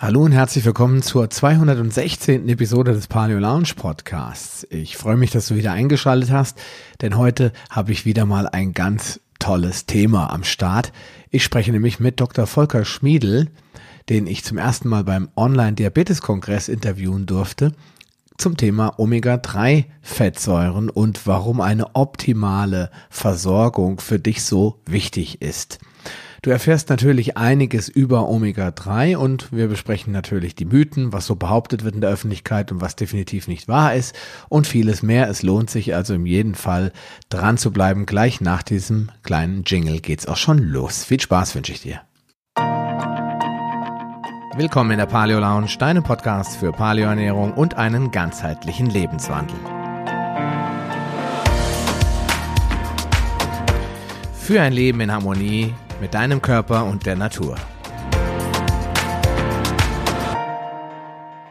[0.00, 2.48] Hallo und herzlich willkommen zur 216.
[2.48, 4.64] Episode des Paleo Lounge Podcasts.
[4.70, 6.56] Ich freue mich, dass du wieder eingeschaltet hast,
[7.00, 10.92] denn heute habe ich wieder mal ein ganz tolles Thema am Start.
[11.30, 12.46] Ich spreche nämlich mit Dr.
[12.46, 13.50] Volker Schmiedel,
[14.08, 17.72] den ich zum ersten Mal beim Online-Diabetes-Kongress interviewen durfte,
[18.36, 25.80] zum Thema Omega-3-Fettsäuren und warum eine optimale Versorgung für dich so wichtig ist.
[26.40, 31.82] Du erfährst natürlich einiges über Omega-3 und wir besprechen natürlich die Mythen, was so behauptet
[31.82, 34.14] wird in der Öffentlichkeit und was definitiv nicht wahr ist
[34.48, 35.28] und vieles mehr.
[35.28, 36.92] Es lohnt sich also in jedem Fall
[37.28, 38.06] dran zu bleiben.
[38.06, 41.02] Gleich nach diesem kleinen Jingle geht's auch schon los.
[41.02, 42.02] Viel Spaß wünsche ich dir.
[44.56, 49.56] Willkommen in der Paleo Lounge, deinem Podcast für Paleoernährung und einen ganzheitlichen Lebenswandel.
[54.34, 57.56] Für ein Leben in Harmonie mit deinem Körper und der Natur.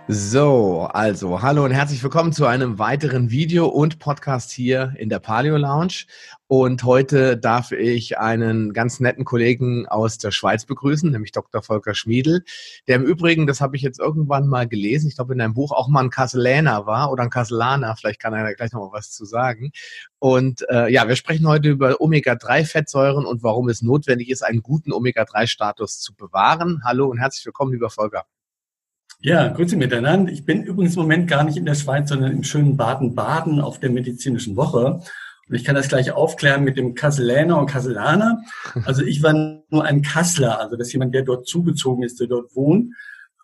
[0.09, 5.19] So, also hallo und herzlich willkommen zu einem weiteren Video und Podcast hier in der
[5.19, 6.05] Paleo Lounge.
[6.49, 11.61] Und heute darf ich einen ganz netten Kollegen aus der Schweiz begrüßen, nämlich Dr.
[11.61, 12.45] Volker Schmiedel,
[12.87, 15.73] der im Übrigen, das habe ich jetzt irgendwann mal gelesen, ich glaube in einem Buch
[15.73, 19.11] auch mal ein Kasseläner war oder ein Kasselaner, vielleicht kann er gleich noch mal was
[19.11, 19.71] zu sagen.
[20.19, 24.93] Und äh, ja, wir sprechen heute über Omega-3-Fettsäuren und warum es notwendig ist, einen guten
[24.93, 26.81] Omega-3-Status zu bewahren.
[26.85, 28.23] Hallo und herzlich willkommen, lieber Volker.
[29.19, 30.31] Ja, grüße miteinander.
[30.31, 33.81] Ich bin übrigens im Moment gar nicht in der Schweiz, sondern im schönen Baden-Baden auf
[33.81, 35.01] der medizinischen Woche.
[35.49, 38.43] Ich kann das gleich aufklären mit dem Kasseläner und Kasselaner.
[38.85, 42.27] Also ich war nur ein Kassler, also das ist jemand, der dort zugezogen ist, der
[42.27, 42.93] dort wohnt.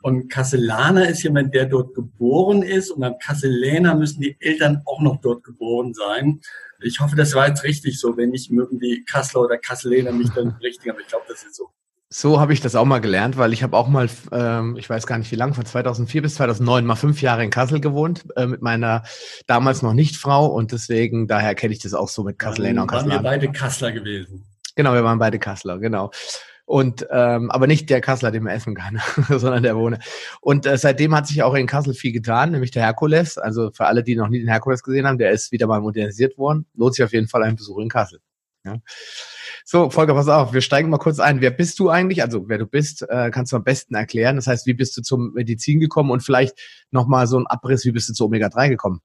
[0.02, 2.92] Und Kasselaner ist jemand, der dort geboren ist.
[2.92, 6.42] Und beim Kasseläner müssen die Eltern auch noch dort geboren sein.
[6.82, 8.18] Ich hoffe, das war jetzt richtig so.
[8.18, 10.92] Wenn nicht, mögen die Kassler oder Kasseläner mich dann richtig.
[10.92, 11.70] Aber ich glaube, das ist so.
[12.16, 15.08] So habe ich das auch mal gelernt, weil ich habe auch mal, ähm, ich weiß
[15.08, 18.46] gar nicht wie lange, von 2004 bis 2009 mal fünf Jahre in Kassel gewohnt äh,
[18.46, 19.02] mit meiner
[19.48, 22.88] damals noch nicht Frau und deswegen daher kenne ich das auch so mit Kasseläner und
[22.88, 23.14] Kassler.
[23.14, 24.46] Waren wir beide Kassler gewesen?
[24.76, 26.12] Genau, wir waren beide Kassler, genau.
[26.66, 29.98] Und ähm, aber nicht der Kassler, den man essen kann, sondern der Wohne.
[30.40, 33.40] Und äh, seitdem hat sich auch in Kassel viel getan, nämlich der Herkules.
[33.40, 36.38] Also für alle, die noch nie den Herkules gesehen haben, der ist wieder mal modernisiert
[36.38, 36.68] worden.
[36.76, 38.20] Lohnt sich auf jeden Fall ein Besuch in Kassel.
[38.66, 38.78] Ja.
[39.66, 41.40] So, Volker, pass auf, wir steigen mal kurz ein.
[41.40, 42.22] Wer bist du eigentlich?
[42.22, 44.36] Also, wer du bist, äh, kannst du am besten erklären.
[44.36, 46.60] Das heißt, wie bist du zum Medizin gekommen und vielleicht
[46.92, 49.00] nochmal so ein Abriss, wie bist du zu Omega-3 gekommen?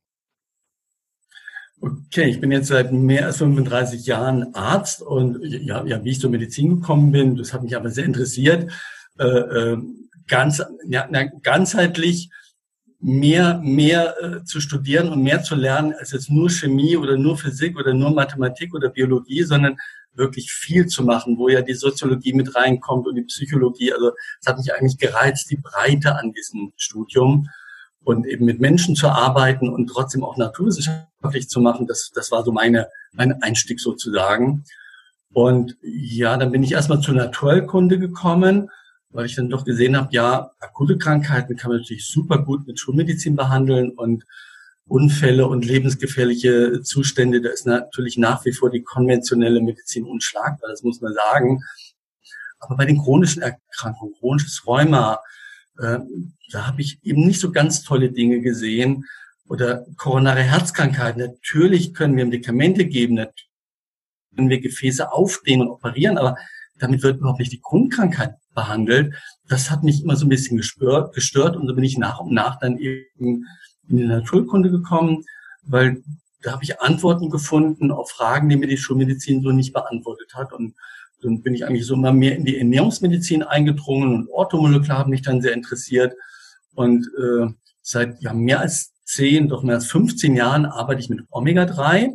[1.81, 6.21] Okay, ich bin jetzt seit mehr als 35 Jahren Arzt und ja, ja wie ich
[6.21, 8.73] zur Medizin gekommen bin, das hat mich aber sehr interessiert.
[9.17, 9.79] Äh, äh,
[10.27, 11.09] ganz, ja,
[11.43, 12.31] ganzheitlich
[13.01, 17.39] mehr, mehr äh, zu studieren und mehr zu lernen als jetzt nur Chemie oder nur
[17.39, 19.77] Physik oder nur Mathematik oder Biologie, sondern
[20.19, 23.93] wirklich viel zu machen, wo ja die Soziologie mit reinkommt und die Psychologie.
[23.93, 27.49] Also es hat mich eigentlich gereizt, die Breite an diesem Studium
[28.05, 31.87] und eben mit Menschen zu arbeiten und trotzdem auch naturwissenschaftlich zu machen.
[31.87, 34.65] Das, das war so meine, mein Einstieg sozusagen.
[35.33, 38.71] Und ja, dann bin ich erstmal zur Naturkunde gekommen,
[39.11, 42.78] weil ich dann doch gesehen habe, ja, akute Krankheiten kann man natürlich super gut mit
[42.78, 44.25] Schulmedizin behandeln und
[44.88, 50.82] Unfälle und lebensgefährliche Zustände, da ist natürlich nach wie vor die konventionelle Medizin unschlagbar, das
[50.82, 51.62] muss man sagen.
[52.59, 55.21] Aber bei den chronischen Erkrankungen, chronisches Rheuma,
[55.78, 55.98] äh,
[56.50, 59.04] da habe ich eben nicht so ganz tolle Dinge gesehen.
[59.48, 63.48] Oder koronare Herzkrankheiten, natürlich können wir Medikamente geben, natürlich
[64.34, 66.37] können wir Gefäße aufdehnen und operieren, aber
[66.78, 69.15] damit wird überhaupt nicht die Grundkrankheit behandelt.
[69.48, 72.32] Das hat mich immer so ein bisschen gestört, gestört und so bin ich nach und
[72.32, 73.47] nach dann eben
[73.88, 75.25] in die Naturkunde gekommen,
[75.62, 76.03] weil
[76.43, 80.53] da habe ich Antworten gefunden auf Fragen, die mir die Schulmedizin so nicht beantwortet hat.
[80.53, 80.75] Und
[81.22, 85.22] dann bin ich eigentlich so immer mehr in die Ernährungsmedizin eingedrungen und Orthomolekular hat mich
[85.22, 86.15] dann sehr interessiert.
[86.75, 87.48] Und äh,
[87.82, 92.10] seit ja, mehr als zehn, doch mehr als 15 Jahren arbeite ich mit Omega-3, äh,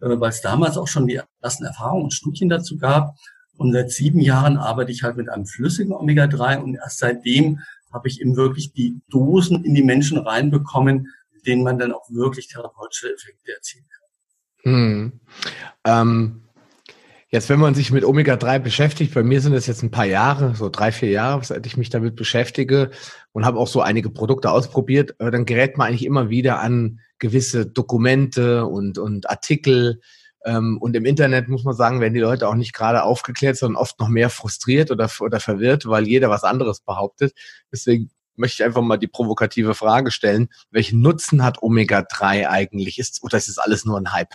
[0.00, 3.16] weil es damals auch schon die ersten Erfahrungen und Studien dazu gab.
[3.56, 7.60] Und seit sieben Jahren arbeite ich halt mit einem flüssigen Omega-3 und erst seitdem
[7.94, 12.10] habe ich eben wirklich die Dosen in die Menschen reinbekommen, mit denen man dann auch
[12.10, 14.72] wirklich therapeutische Effekte erzielen kann.
[14.72, 15.20] Hm.
[15.84, 16.42] Ähm,
[17.28, 20.54] jetzt, wenn man sich mit Omega-3 beschäftigt, bei mir sind es jetzt ein paar Jahre,
[20.54, 22.90] so drei, vier Jahre, seit ich mich damit beschäftige
[23.32, 27.66] und habe auch so einige Produkte ausprobiert, dann gerät man eigentlich immer wieder an gewisse
[27.66, 30.00] Dokumente und, und Artikel,
[30.44, 33.98] und im Internet muss man sagen, werden die Leute auch nicht gerade aufgeklärt, sondern oft
[33.98, 37.32] noch mehr frustriert oder, oder verwirrt, weil jeder was anderes behauptet.
[37.72, 42.98] Deswegen möchte ich einfach mal die provokative Frage stellen, welchen Nutzen hat Omega-3 eigentlich?
[42.98, 44.34] Ist, oder ist es alles nur ein Hype?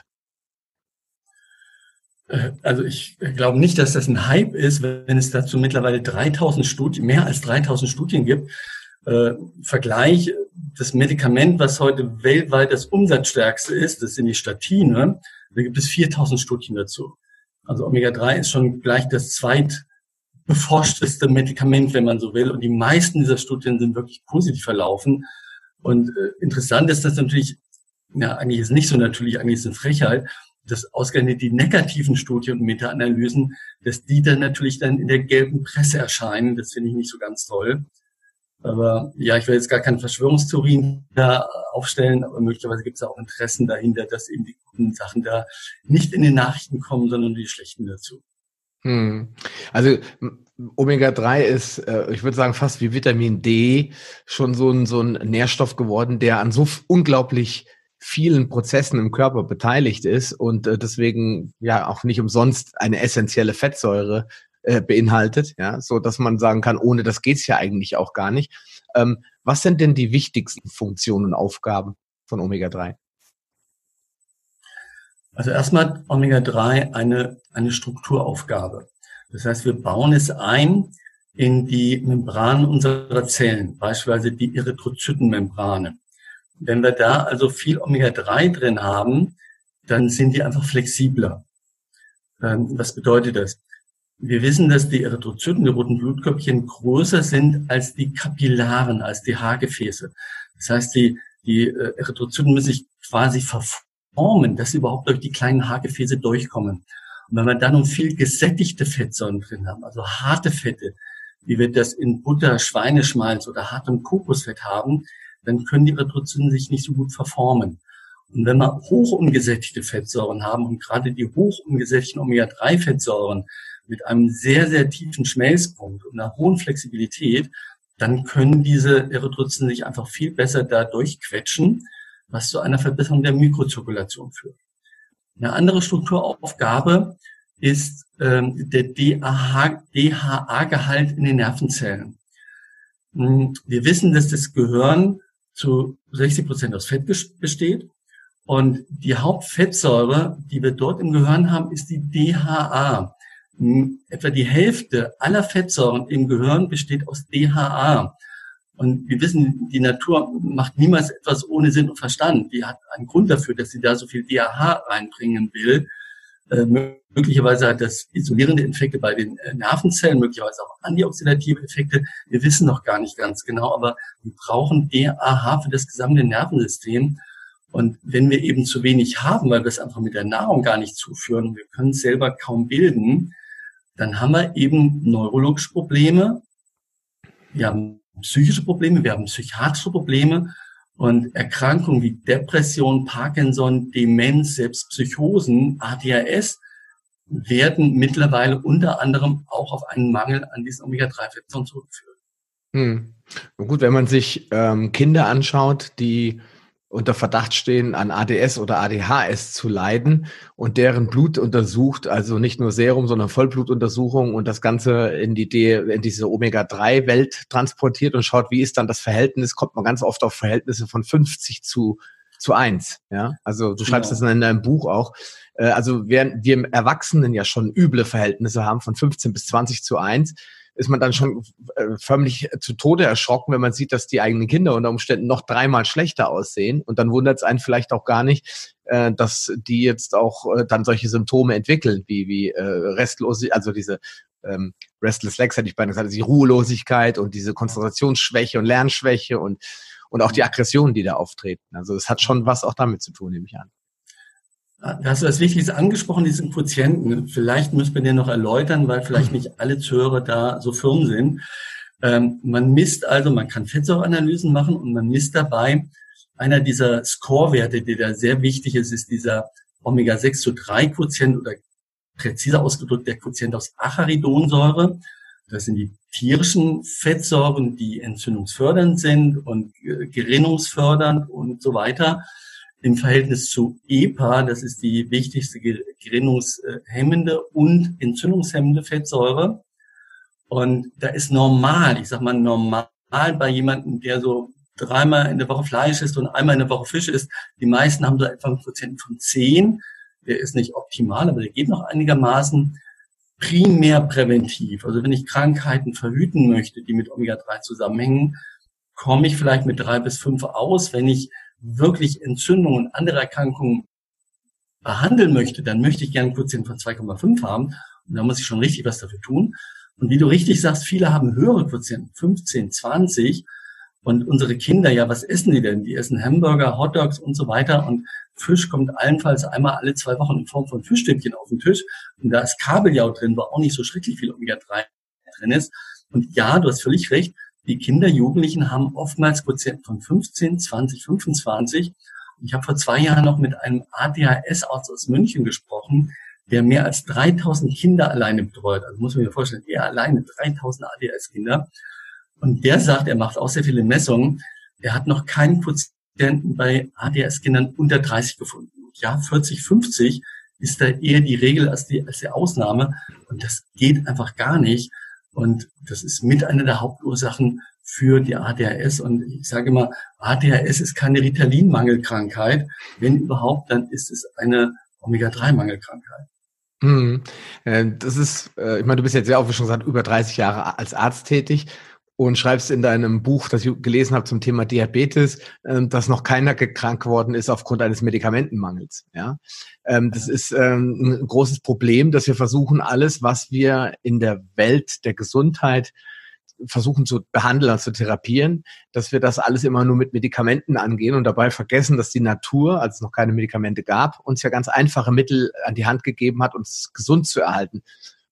[2.62, 7.06] Also ich glaube nicht, dass das ein Hype ist, wenn es dazu mittlerweile 3000 Studien,
[7.06, 8.52] mehr als 3000 Studien gibt.
[9.06, 9.32] Äh,
[9.64, 10.32] Vergleich,
[10.78, 15.20] das Medikament, was heute weltweit das umsatzstärkste ist, das sind die Statine,
[15.50, 17.16] da gibt es 4000 Studien dazu.
[17.64, 22.52] Also Omega-3 ist schon gleich das zweitbeforschteste Medikament, wenn man so will.
[22.52, 25.26] Und die meisten dieser Studien sind wirklich positiv verlaufen.
[25.82, 27.58] Und äh, interessant ist, dass natürlich,
[28.14, 30.30] ja, eigentlich ist nicht so natürlich, eigentlich ist es eine Frechheit,
[30.66, 35.64] dass ausgerechnet die negativen Studien und Meta-Analysen, dass die dann natürlich dann in der gelben
[35.64, 36.56] Presse erscheinen.
[36.56, 37.86] Das finde ich nicht so ganz toll.
[38.62, 43.18] Aber ja, ich will jetzt gar keine Verschwörungstheorien da aufstellen, aber möglicherweise gibt es auch
[43.18, 45.46] Interessen dahinter, dass eben die guten Sachen da
[45.84, 48.22] nicht in den Nachrichten kommen, sondern die schlechten dazu.
[48.82, 49.30] Hm.
[49.72, 49.98] Also
[50.76, 53.94] Omega-3 ist, äh, ich würde sagen, fast wie Vitamin D
[54.26, 57.66] schon so ein, so ein Nährstoff geworden, der an so unglaublich
[57.98, 63.54] vielen Prozessen im Körper beteiligt ist und äh, deswegen ja auch nicht umsonst eine essentielle
[63.54, 64.28] Fettsäure
[64.64, 68.32] äh, beinhaltet, ja, so dass man sagen kann, ohne das geht's ja eigentlich auch gar
[68.32, 68.52] nicht.
[68.96, 71.96] Ähm, was sind denn die wichtigsten Funktionen und Aufgaben
[72.26, 72.96] von Omega-3?
[75.34, 78.90] Also erstmal Omega-3 eine, eine Strukturaufgabe.
[79.32, 80.92] Das heißt, wir bauen es ein
[81.34, 85.98] in die Membran unserer Zellen, beispielsweise die Erythrozytenmembrane.
[86.60, 89.38] Wenn wir da also viel Omega-3 drin haben,
[89.88, 91.46] dann sind die einfach flexibler.
[92.42, 93.62] Ähm, was bedeutet das?
[94.22, 99.38] Wir wissen, dass die Erythrozyten, die roten Blutköpfchen, größer sind als die Kapillaren, als die
[99.38, 100.12] Haargefäße.
[100.58, 105.32] Das heißt, die, die äh, Erythrozyten müssen sich quasi verformen, dass sie überhaupt durch die
[105.32, 106.84] kleinen Haargefäße durchkommen.
[107.30, 110.96] Und wenn wir dann noch viel gesättigte Fettsäuren drin haben, also harte Fette,
[111.46, 115.06] wie wir das in Butter, Schweineschmalz oder hartem Kokosfett haben,
[115.46, 117.80] dann können die Erythrozyten sich nicht so gut verformen.
[118.34, 123.46] Und wenn wir hoch umgesättigte Fettsäuren haben und gerade die hoch umgesättigten Omega-3-Fettsäuren
[123.90, 127.50] mit einem sehr, sehr tiefen Schmelzpunkt und einer hohen Flexibilität,
[127.98, 131.86] dann können diese Erythrozyten sich einfach viel besser da durchquetschen,
[132.28, 134.58] was zu einer Verbesserung der Mikrozirkulation führt.
[135.38, 137.18] Eine andere Strukturaufgabe
[137.60, 139.92] ist ähm, der DHA-Gehalt
[141.18, 142.18] in den Nervenzellen.
[143.14, 145.20] Hm, wir wissen, dass das Gehirn
[145.54, 147.90] zu 60 Prozent aus Fett besteht.
[148.46, 153.16] Und die Hauptfettsäure, die wir dort im Gehirn haben, ist die DHA.
[154.10, 158.16] Etwa die Hälfte aller Fettsäuren im Gehirn besteht aus DHA.
[158.78, 162.54] Und wir wissen, die Natur macht niemals etwas ohne Sinn und Verstand.
[162.54, 165.88] Die hat einen Grund dafür, dass sie da so viel DHA reinbringen will.
[166.50, 166.66] Äh,
[167.14, 172.06] möglicherweise hat das isolierende Effekte bei den äh, Nervenzellen, möglicherweise auch antioxidative Effekte.
[172.28, 177.20] Wir wissen noch gar nicht ganz genau, aber wir brauchen DHA für das gesamte Nervensystem.
[177.72, 180.78] Und wenn wir eben zu wenig haben, weil wir es einfach mit der Nahrung gar
[180.78, 183.34] nicht zuführen wir können es selber kaum bilden,
[184.00, 186.42] dann haben wir eben neurologische Probleme,
[187.52, 190.56] wir haben psychische Probleme, wir haben psychiatrische Probleme
[190.96, 196.60] und Erkrankungen wie Depression, Parkinson, Demenz, selbst Psychosen, ADHS
[197.26, 202.16] werden mittlerweile unter anderem auch auf einen Mangel an diesen Omega-3-Fettsäuren zurückführen.
[202.74, 203.16] Hm.
[203.58, 206.40] Gut, wenn man sich ähm, Kinder anschaut, die
[206.90, 210.26] unter Verdacht stehen, an ADS oder ADHS zu leiden
[210.56, 215.48] und deren Blut untersucht, also nicht nur Serum, sondern Vollblutuntersuchung und das Ganze in die
[215.48, 220.02] D, in diese Omega-3-Welt transportiert und schaut, wie ist dann das Verhältnis, kommt man ganz
[220.02, 222.00] oft auf Verhältnisse von 50 zu
[222.40, 223.02] zu eins.
[223.10, 224.22] Ja, also du schreibst genau.
[224.22, 225.14] das in deinem Buch auch.
[225.56, 229.84] Äh, also während wir im Erwachsenen ja schon üble Verhältnisse haben von 15 bis 20
[229.84, 230.34] zu eins,
[230.76, 231.44] ist man dann schon
[231.76, 235.42] äh, förmlich zu Tode erschrocken, wenn man sieht, dass die eigenen Kinder unter Umständen noch
[235.42, 236.82] dreimal schlechter aussehen.
[236.82, 240.66] Und dann wundert es einen vielleicht auch gar nicht, äh, dass die jetzt auch äh,
[240.66, 244.00] dann solche Symptome entwickeln, wie, wie äh, Restlosigkeit, also diese
[244.44, 249.40] ähm, Restless Legs hätte ich beinahe gesagt, also die Ruhelosigkeit und diese Konzentrationsschwäche und Lernschwäche
[249.40, 249.64] und,
[250.10, 251.76] und auch die Aggressionen, die da auftreten.
[251.76, 253.70] Also es hat schon was auch damit zu tun, nehme ich an.
[254.82, 257.28] Da hast du das Wichtigste angesprochen, diesen Quotienten.
[257.28, 261.42] Vielleicht müssen wir den noch erläutern, weil vielleicht nicht alle Zuhörer da so firm sind.
[262.02, 265.86] Ähm, man misst also, man kann Fettsäureanalysen machen und man misst dabei
[266.38, 269.50] einer dieser Score-Werte, der da sehr wichtig ist, ist dieser
[269.84, 271.52] Omega-6 zu 3 Quotient oder
[272.18, 274.98] präziser ausgedrückt der Quotient aus Acharidonsäure.
[275.50, 282.24] Das sind die tierischen Fettsäuren, die entzündungsfördernd sind und äh, gerinnungsfördernd und so weiter
[282.82, 289.64] im Verhältnis zu EPA, das ist die wichtigste gerinnungshemmende und entzündungshemmende Fettsäure.
[290.48, 295.50] Und da ist normal, ich sag mal normal bei jemandem, der so dreimal in der
[295.50, 297.30] Woche Fleisch isst und einmal in der Woche Fisch isst.
[297.60, 299.82] Die meisten haben so etwa einen Prozent von zehn.
[300.26, 302.78] der ist nicht optimal, aber der geht noch einigermaßen
[303.40, 304.86] primär präventiv.
[304.86, 308.36] Also wenn ich Krankheiten verhüten möchte, die mit Omega-3 zusammenhängen,
[308.96, 310.94] komme ich vielleicht mit drei bis fünf aus.
[310.94, 311.30] Wenn ich
[311.62, 313.88] wirklich Entzündungen und andere Erkrankungen
[314.82, 317.66] behandeln möchte, dann möchte ich gerne Quotient von 2,5 haben.
[318.08, 319.56] Und da muss ich schon richtig was dafür tun.
[319.98, 323.46] Und wie du richtig sagst, viele haben höhere Quotienten, 15, 20.
[324.02, 325.84] Und unsere Kinder, ja, was essen die denn?
[325.84, 327.86] Die essen Hamburger, Hotdogs und so weiter.
[327.86, 331.84] Und Fisch kommt allenfalls einmal alle zwei Wochen in Form von Fischstäbchen auf den Tisch.
[332.18, 334.86] Und da ist Kabeljau drin, wo auch nicht so schrecklich viel Omega-3
[335.40, 335.74] drin ist.
[336.12, 337.36] Und ja, du hast völlig recht.
[337.70, 341.94] Die Kinder, Jugendlichen haben oftmals Quotienten von 15, 20, 25.
[342.40, 346.12] Und ich habe vor zwei Jahren noch mit einem ADHS-Arzt aus München gesprochen,
[346.50, 348.84] der mehr als 3000 Kinder alleine betreut.
[348.84, 351.70] Also muss man sich vorstellen, er alleine 3000 ADHS-Kinder.
[352.40, 354.42] Und der sagt, er macht auch sehr viele Messungen.
[354.82, 358.72] Er hat noch keinen Quotienten bei ADHS-Kindern unter 30 gefunden.
[358.96, 360.24] Ja, 40, 50
[360.58, 362.96] ist da eher die Regel als die, als die Ausnahme.
[363.28, 364.92] Und das geht einfach gar nicht.
[365.34, 369.00] Und das ist mit einer der Hauptursachen für die ADHS.
[369.00, 372.68] Und ich sage immer, ADHS ist keine Ritalin-Mangelkrankheit.
[373.00, 376.28] Wenn überhaupt, dann ist es eine Omega-3-Mangelkrankheit.
[376.82, 377.24] Hm.
[377.66, 380.80] Das ist, äh, ich meine, du bist jetzt ja auch, wie gesagt, über 30 Jahre
[380.80, 381.68] als Arzt tätig
[382.20, 386.24] und schreibst in deinem Buch, das ich gelesen habe zum Thema Diabetes, ähm, dass noch
[386.24, 389.06] keiner krank geworden ist aufgrund eines Medikamentenmangels.
[389.14, 389.38] Ja,
[389.86, 394.44] ähm, das ist ähm, ein großes Problem, dass wir versuchen, alles, was wir in der
[394.58, 395.94] Welt der Gesundheit
[396.68, 401.16] versuchen zu behandeln und zu therapieren, dass wir das alles immer nur mit Medikamenten angehen
[401.16, 404.68] und dabei vergessen, dass die Natur, als es noch keine Medikamente gab, uns ja ganz
[404.68, 407.82] einfache Mittel an die Hand gegeben hat, uns gesund zu erhalten.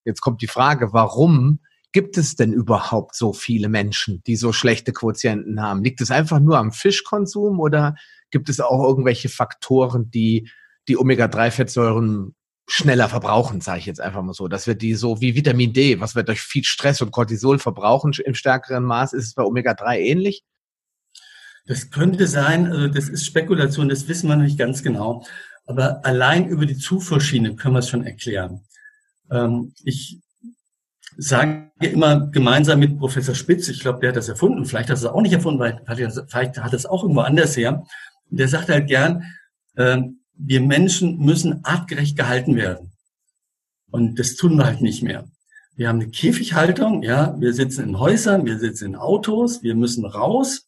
[0.03, 1.59] Jetzt kommt die Frage, warum
[1.91, 5.83] gibt es denn überhaupt so viele Menschen, die so schlechte Quotienten haben?
[5.83, 7.95] Liegt es einfach nur am Fischkonsum oder
[8.31, 10.49] gibt es auch irgendwelche Faktoren, die
[10.87, 12.35] die Omega-3-Fettsäuren
[12.69, 16.01] schneller verbrauchen, sage ich jetzt einfach mal so, dass wir die so wie Vitamin D,
[16.01, 19.97] was wir durch viel Stress und Cortisol verbrauchen im stärkeren Maß, ist es bei Omega-3
[19.99, 20.43] ähnlich?
[21.65, 25.25] Das könnte sein, also das ist Spekulation, das wissen wir nicht ganz genau.
[25.65, 28.61] Aber allein über die Zufuhrschiene können wir es schon erklären.
[29.29, 30.19] Ähm, ich
[31.17, 35.01] sage immer gemeinsam mit Professor Spitz, ich glaube, der hat das erfunden, vielleicht hat er
[35.01, 37.83] es auch nicht erfunden, weil vielleicht hat er es auch irgendwo anders her.
[38.29, 39.23] Der sagt halt gern,
[39.75, 39.97] äh,
[40.35, 42.91] wir Menschen müssen artgerecht gehalten werden.
[43.89, 45.27] Und das tun wir halt nicht mehr.
[45.75, 50.05] Wir haben eine Käfighaltung, ja, wir sitzen in Häusern, wir sitzen in Autos, wir müssen
[50.05, 50.67] raus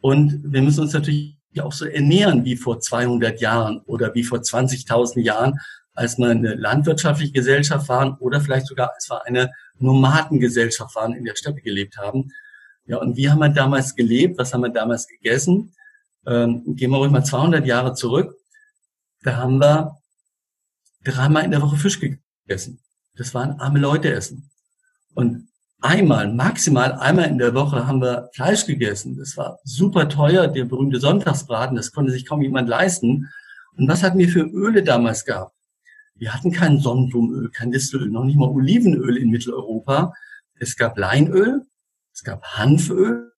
[0.00, 4.40] und wir müssen uns natürlich auch so ernähren wie vor 200 Jahren oder wie vor
[4.40, 5.58] 20.000 Jahren,
[5.94, 11.24] als wir eine landwirtschaftliche Gesellschaft waren oder vielleicht sogar als wir eine Nomadengesellschaft waren, in
[11.24, 12.30] der Steppe gelebt haben.
[12.86, 14.38] Ja, und wie haben wir damals gelebt?
[14.38, 15.72] Was haben wir damals gegessen?
[16.26, 18.34] Ähm, gehen wir ruhig mal 200 Jahre zurück.
[19.22, 19.96] Da haben wir
[21.04, 22.80] dreimal in der Woche Fisch gegessen.
[23.16, 24.50] Das waren arme Leute essen.
[25.14, 25.48] Und
[25.80, 29.16] einmal, maximal einmal in der Woche haben wir Fleisch gegessen.
[29.16, 33.30] Das war super teuer, der berühmte Sonntagsbraten, das konnte sich kaum jemand leisten.
[33.76, 35.54] Und was hatten wir für Öle damals gehabt?
[36.16, 40.12] Wir hatten kein Sonnenblumenöl, kein Distelöl, noch nicht mal Olivenöl in Mitteleuropa.
[40.58, 41.62] Es gab Leinöl,
[42.12, 43.32] es gab Hanföl,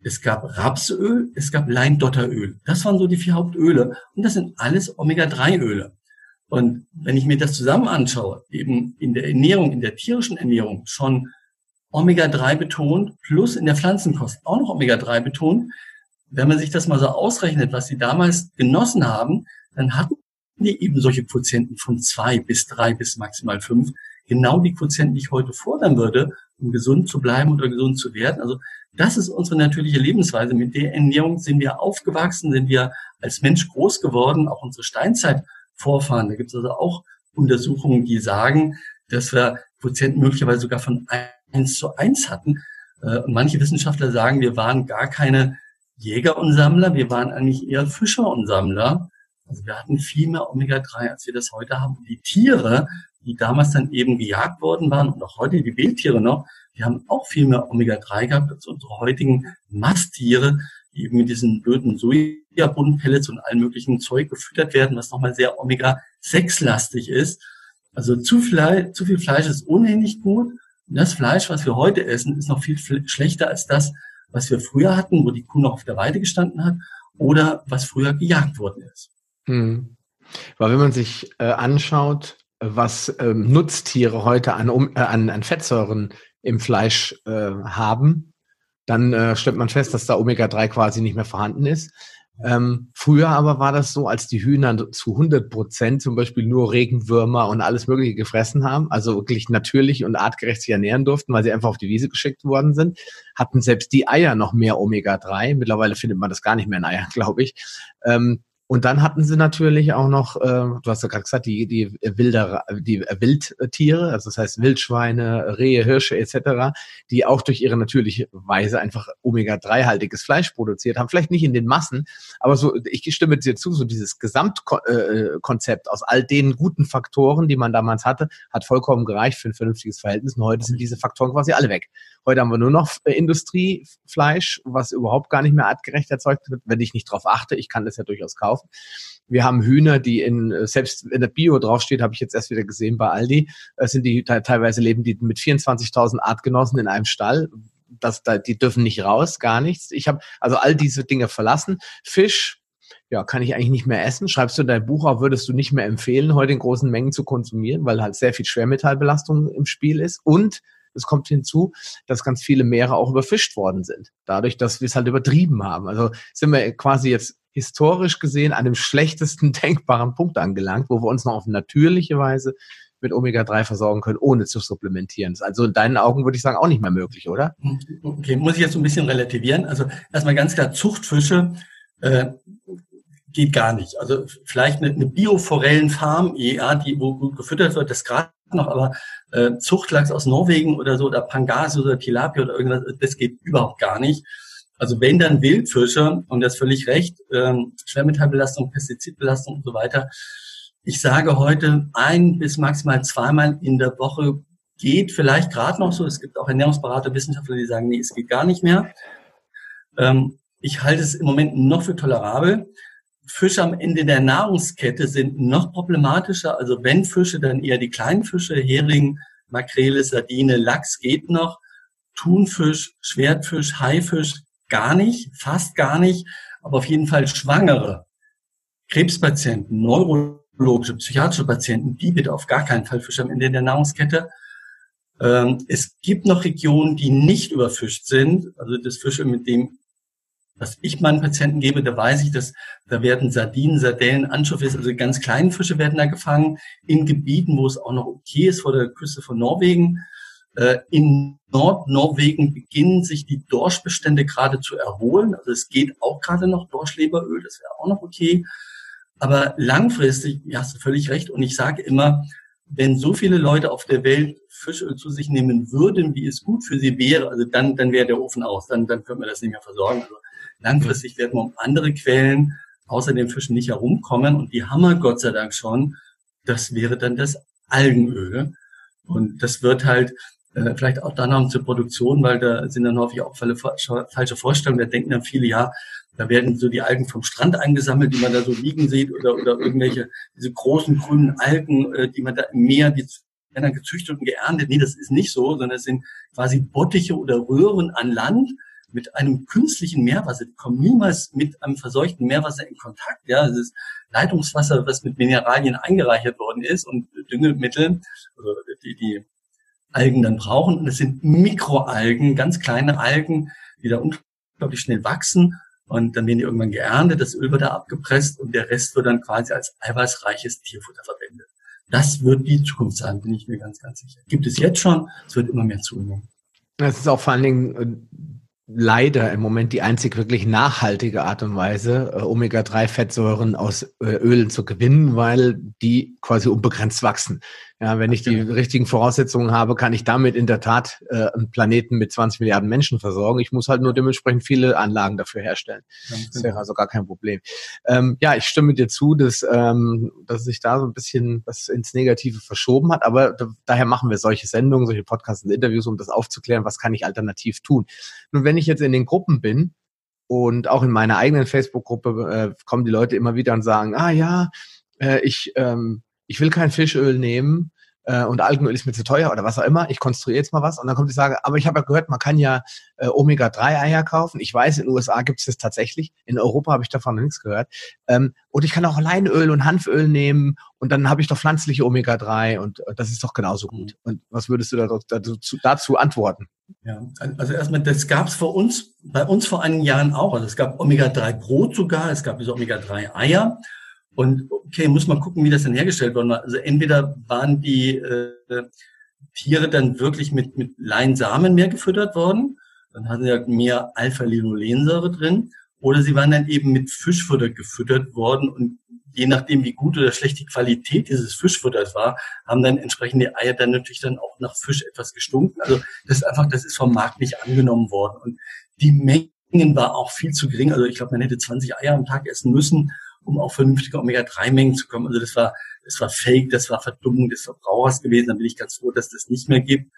[0.00, 2.58] es gab Rapsöl, es gab Leindotteröl.
[2.64, 3.96] Das waren so die vier Hauptöle.
[4.14, 5.92] Und das sind alles Omega-3-Öle.
[6.48, 10.82] Und wenn ich mir das zusammen anschaue, eben in der Ernährung, in der tierischen Ernährung
[10.86, 11.28] schon
[11.90, 15.72] Omega-3 betont, plus in der Pflanzenkost auch noch Omega-3 betont,
[16.30, 20.16] wenn man sich das mal so ausrechnet, was sie damals genossen haben, dann hatten
[20.64, 23.90] die eben solche Quotienten von zwei bis drei bis maximal fünf.
[24.26, 28.12] Genau die Quotienten, die ich heute fordern würde, um gesund zu bleiben oder gesund zu
[28.14, 28.40] werden.
[28.40, 28.58] Also
[28.92, 30.54] das ist unsere natürliche Lebensweise.
[30.54, 36.28] Mit der Ernährung sind wir aufgewachsen, sind wir als Mensch groß geworden, auch unsere Steinzeitvorfahren.
[36.28, 38.76] Da gibt es also auch Untersuchungen, die sagen,
[39.08, 41.06] dass wir Quotienten möglicherweise sogar von
[41.52, 42.62] eins zu eins hatten.
[43.02, 45.58] Äh, und manche Wissenschaftler sagen, wir waren gar keine
[45.96, 49.10] Jäger und Sammler, wir waren eigentlich eher Fischer und Sammler.
[49.48, 51.96] Also wir hatten viel mehr Omega-3, als wir das heute haben.
[51.96, 52.86] Und die Tiere,
[53.20, 57.04] die damals dann eben gejagt worden waren und auch heute die Wildtiere noch, die haben
[57.08, 60.58] auch viel mehr Omega-3 gehabt als unsere heutigen Masttiere,
[60.94, 65.58] die eben mit diesen blöden Sojabohnenpellets und allen möglichen Zeug gefüttert werden, was nochmal sehr
[65.58, 67.42] Omega-6-lastig ist.
[67.94, 70.52] Also zu, Fleisch, zu viel Fleisch ist ohnehin nicht gut.
[70.88, 73.92] Und das Fleisch, was wir heute essen, ist noch viel schlechter als das,
[74.30, 76.76] was wir früher hatten, wo die Kuh noch auf der Weide gestanden hat
[77.16, 79.10] oder was früher gejagt worden ist.
[79.48, 79.96] Hm.
[80.58, 85.42] Weil wenn man sich äh, anschaut, was ähm, Nutztiere heute an, um, äh, an, an
[85.42, 86.10] Fettsäuren
[86.42, 88.32] im Fleisch äh, haben,
[88.86, 91.92] dann äh, stellt man fest, dass da Omega-3 quasi nicht mehr vorhanden ist.
[92.44, 96.72] Ähm, früher aber war das so, als die Hühner zu 100 Prozent zum Beispiel nur
[96.72, 101.42] Regenwürmer und alles Mögliche gefressen haben, also wirklich natürlich und artgerecht sich ernähren durften, weil
[101.42, 102.98] sie einfach auf die Wiese geschickt worden sind,
[103.36, 105.56] hatten selbst die Eier noch mehr Omega-3.
[105.56, 107.54] Mittlerweile findet man das gar nicht mehr in Eiern, glaube ich.
[108.04, 111.66] Ähm, und dann hatten sie natürlich auch noch, äh, du hast ja gerade gesagt, die,
[111.66, 116.76] die wilder, die Wildtiere, also das heißt Wildschweine, Rehe, Hirsche etc.,
[117.10, 121.08] die auch durch ihre natürliche Weise einfach Omega-3-haltiges Fleisch produziert haben.
[121.08, 122.04] Vielleicht nicht in den Massen,
[122.40, 127.48] aber so, ich stimme dir zu, so dieses Gesamtkonzept äh, aus all den guten Faktoren,
[127.48, 130.36] die man damals hatte, hat vollkommen gereicht für ein vernünftiges Verhältnis.
[130.36, 131.88] Und heute sind diese Faktoren quasi alle weg.
[132.26, 136.60] Heute haben wir nur noch äh, Industriefleisch, was überhaupt gar nicht mehr artgerecht erzeugt wird,
[136.66, 137.54] wenn ich nicht drauf achte.
[137.54, 138.57] Ich kann das ja durchaus kaufen.
[139.28, 142.50] Wir haben Hühner, die in, äh, selbst in der Bio draufsteht, habe ich jetzt erst
[142.50, 147.04] wieder gesehen bei Aldi, äh, sind die teilweise leben die mit 24.000 Artgenossen in einem
[147.04, 147.48] Stall.
[147.88, 149.90] Das, da, die dürfen nicht raus, gar nichts.
[149.90, 151.78] Ich habe also all diese Dinge verlassen.
[152.04, 152.60] Fisch,
[153.10, 154.28] ja, kann ich eigentlich nicht mehr essen.
[154.28, 157.12] Schreibst du in dein Buch auch, würdest du nicht mehr empfehlen, heute in großen Mengen
[157.12, 160.20] zu konsumieren, weil halt sehr viel Schwermetallbelastung im Spiel ist.
[160.24, 160.60] Und
[160.94, 161.72] es kommt hinzu,
[162.06, 164.10] dass ganz viele Meere auch überfischt worden sind.
[164.24, 165.88] Dadurch, dass wir es halt übertrieben haben.
[165.88, 171.08] Also sind wir quasi jetzt historisch gesehen an dem schlechtesten denkbaren Punkt angelangt, wo wir
[171.08, 172.54] uns noch auf natürliche Weise
[173.00, 175.36] mit Omega-3 versorgen können, ohne zu supplementieren.
[175.40, 177.54] Also in deinen Augen würde ich sagen, auch nicht mehr möglich, oder?
[178.02, 179.64] Okay, muss ich jetzt ein bisschen relativieren.
[179.66, 181.54] Also erstmal ganz klar, Zuchtfische
[182.00, 182.26] äh,
[183.32, 183.98] geht gar nicht.
[184.00, 188.92] Also vielleicht eine, eine Bioforellenfarm, ja, die wo gut gefüttert wird, das gerade noch, aber
[189.32, 193.80] äh, Zuchtlachs aus Norwegen oder so, oder Pangase oder Tilapia oder irgendwas, das geht überhaupt
[193.80, 194.24] gar nicht.
[194.78, 200.08] Also wenn dann Wildfische, und das völlig recht, ähm, Schwermetallbelastung, Pestizidbelastung und so weiter.
[200.84, 204.42] Ich sage heute ein bis maximal zweimal in der Woche
[204.78, 206.06] geht vielleicht gerade noch so.
[206.06, 208.94] Es gibt auch Ernährungsberater, Wissenschaftler, die sagen, nee, es geht gar nicht mehr.
[209.98, 212.72] Ähm, ich halte es im Moment noch für tolerabel.
[213.28, 216.58] Fische am Ende der Nahrungskette sind noch problematischer.
[216.58, 219.18] Also wenn Fische, dann eher die kleinen Fische, Hering,
[219.48, 221.60] Makrele, Sardine, Lachs geht noch.
[222.14, 226.26] Thunfisch, Schwertfisch, Haifisch gar nicht, fast gar nicht,
[226.62, 228.06] aber auf jeden Fall Schwangere,
[228.90, 234.28] Krebspatienten, neurologische, psychiatrische Patienten, die bitte auf gar keinen Fall Fische am Ende der Nahrungskette.
[235.20, 239.78] Ähm, es gibt noch Regionen, die nicht überfischt sind, also das Fische, mit dem
[240.58, 242.52] was ich meinen Patienten gebe, da weiß ich, dass
[242.88, 247.66] da werden Sardinen, Sardellen, Anchovies, also ganz kleine Fische werden da gefangen in Gebieten, wo
[247.66, 249.98] es auch noch okay ist vor der Küste von Norwegen.
[250.56, 255.34] Äh, in Nordnorwegen beginnen sich die Dorschbestände gerade zu erholen.
[255.34, 258.44] Also es geht auch gerade noch Dorschleberöl, das wäre auch noch okay.
[259.20, 261.30] Aber langfristig, ja, hast du völlig recht.
[261.30, 262.24] Und ich sage immer,
[262.66, 266.64] wenn so viele Leute auf der Welt Fischöl zu sich nehmen würden, wie es gut
[266.64, 269.40] für sie wäre, also dann, dann wäre der Ofen aus, dann, dann könnte man das
[269.40, 270.02] nicht mehr versorgen.
[270.02, 270.16] Also
[270.60, 274.96] Langfristig werden wir um andere Quellen außer den Fischen nicht herumkommen und die haben wir
[274.96, 275.96] Gott sei Dank schon.
[276.44, 277.36] Das wäre dann das
[277.68, 278.52] Algenöl.
[279.04, 280.12] Und das wird halt
[280.54, 284.78] äh, vielleicht auch dann noch zur Produktion, weil da sind dann häufig auch falsche Vorstellungen.
[284.78, 285.72] Da denken dann viele, ja,
[286.16, 289.34] da werden so die Algen vom Strand eingesammelt, die man da so liegen sieht, oder,
[289.34, 293.06] oder irgendwelche, diese großen grünen Algen, äh, die man da im Meer, die
[293.50, 294.68] werden dann gezüchtet und geerntet.
[294.68, 298.50] Nee, das ist nicht so, sondern es sind quasi Bottiche oder Röhren an Land,
[298.92, 303.20] mit einem künstlichen Meerwasser, die kommen niemals mit einem verseuchten Meerwasser in Kontakt.
[303.26, 303.74] Ja, es ist
[304.10, 308.00] Leitungswasser, was mit Mineralien eingereichert worden ist und Düngemittel,
[308.36, 309.26] also die die
[309.92, 310.78] Algen dann brauchen.
[310.78, 313.50] Und es sind Mikroalgen, ganz kleine Algen,
[313.82, 315.54] die da unglaublich schnell wachsen.
[315.86, 319.06] Und dann werden die irgendwann geerntet, das Öl wird da abgepresst und der Rest wird
[319.06, 321.48] dann quasi als eiweißreiches Tierfutter verwendet.
[321.90, 324.20] Das wird die Zukunft sein, bin ich mir ganz, ganz sicher.
[324.28, 326.28] Gibt es jetzt schon, es wird immer mehr zunehmen.
[326.76, 328.18] Es ist auch vor allen Dingen äh,
[328.68, 334.50] leider im Moment die einzig wirklich nachhaltige Art und Weise, äh, Omega-3-Fettsäuren aus äh, Ölen
[334.50, 337.40] zu gewinnen, weil die quasi unbegrenzt wachsen.
[337.80, 341.52] Ja, wenn ich die richtigen Voraussetzungen habe, kann ich damit in der Tat äh, einen
[341.52, 343.38] Planeten mit 20 Milliarden Menschen versorgen.
[343.38, 345.82] Ich muss halt nur dementsprechend viele Anlagen dafür herstellen.
[346.32, 347.40] Das wäre also gar kein Problem.
[347.86, 351.68] Ähm, ja, ich stimme dir zu, dass, ähm, dass sich da so ein bisschen was
[351.68, 353.04] ins Negative verschoben hat.
[353.04, 356.78] Aber da, daher machen wir solche Sendungen, solche Podcasts und Interviews, um das aufzuklären, was
[356.78, 357.86] kann ich alternativ tun.
[358.32, 359.74] Nun, wenn ich jetzt in den Gruppen bin,
[360.30, 364.10] und auch in meiner eigenen Facebook-Gruppe äh, kommen die Leute immer wieder und sagen, ah
[364.10, 364.50] ja,
[365.00, 367.72] äh, ich ähm, ich will kein Fischöl nehmen,
[368.08, 369.90] äh, und Algenöl ist mir zu teuer oder was auch immer.
[369.90, 372.08] Ich konstruiere jetzt mal was und dann kommt die Sage, aber ich habe ja gehört,
[372.08, 372.62] man kann ja
[372.96, 374.40] äh, Omega-3-Eier kaufen.
[374.40, 376.10] Ich weiß, in den USA gibt es das tatsächlich.
[376.24, 377.68] In Europa habe ich davon noch nichts gehört.
[378.06, 381.84] Ähm, und ich kann auch Leinöl und Hanföl nehmen und dann habe ich doch pflanzliche
[381.84, 383.94] Omega-3 und äh, das ist doch genauso gut.
[384.04, 384.76] Und was würdest du
[385.08, 386.46] dazu, dazu antworten?
[386.84, 387.02] Ja,
[387.36, 390.32] also erstmal, das gab es für uns, bei uns vor einigen Jahren auch.
[390.32, 393.58] Also es gab Omega-3-Brot sogar, es gab diese Omega-3-Eier.
[394.18, 396.42] Und okay, muss man gucken, wie das dann hergestellt worden war.
[396.42, 398.32] Also entweder waren die äh,
[399.32, 402.58] Tiere dann wirklich mit, mit Leinsamen mehr gefüttert worden,
[402.92, 408.12] dann hatten sie ja mehr Alpha-Linolensäure drin, oder sie waren dann eben mit Fischfutter gefüttert
[408.16, 408.80] worden und
[409.12, 413.54] je nachdem, wie gut oder schlecht die Qualität dieses Fischfutters war, haben dann entsprechende Eier
[413.54, 415.60] dann natürlich dann auch nach Fisch etwas gestunken.
[415.60, 418.20] Also das ist einfach, das ist vom Markt nicht angenommen worden.
[418.20, 418.40] Und
[418.80, 420.72] die Mengen war auch viel zu gering.
[420.72, 422.90] Also ich glaube, man hätte 20 Eier am Tag essen müssen
[423.24, 425.06] um auf vernünftige Omega-3-Mengen zu kommen.
[425.06, 425.54] Also das war,
[425.84, 428.28] das war Fake, das war Verdummung des Verbrauchers gewesen.
[428.28, 429.90] Da bin ich ganz froh, dass das nicht mehr gibt.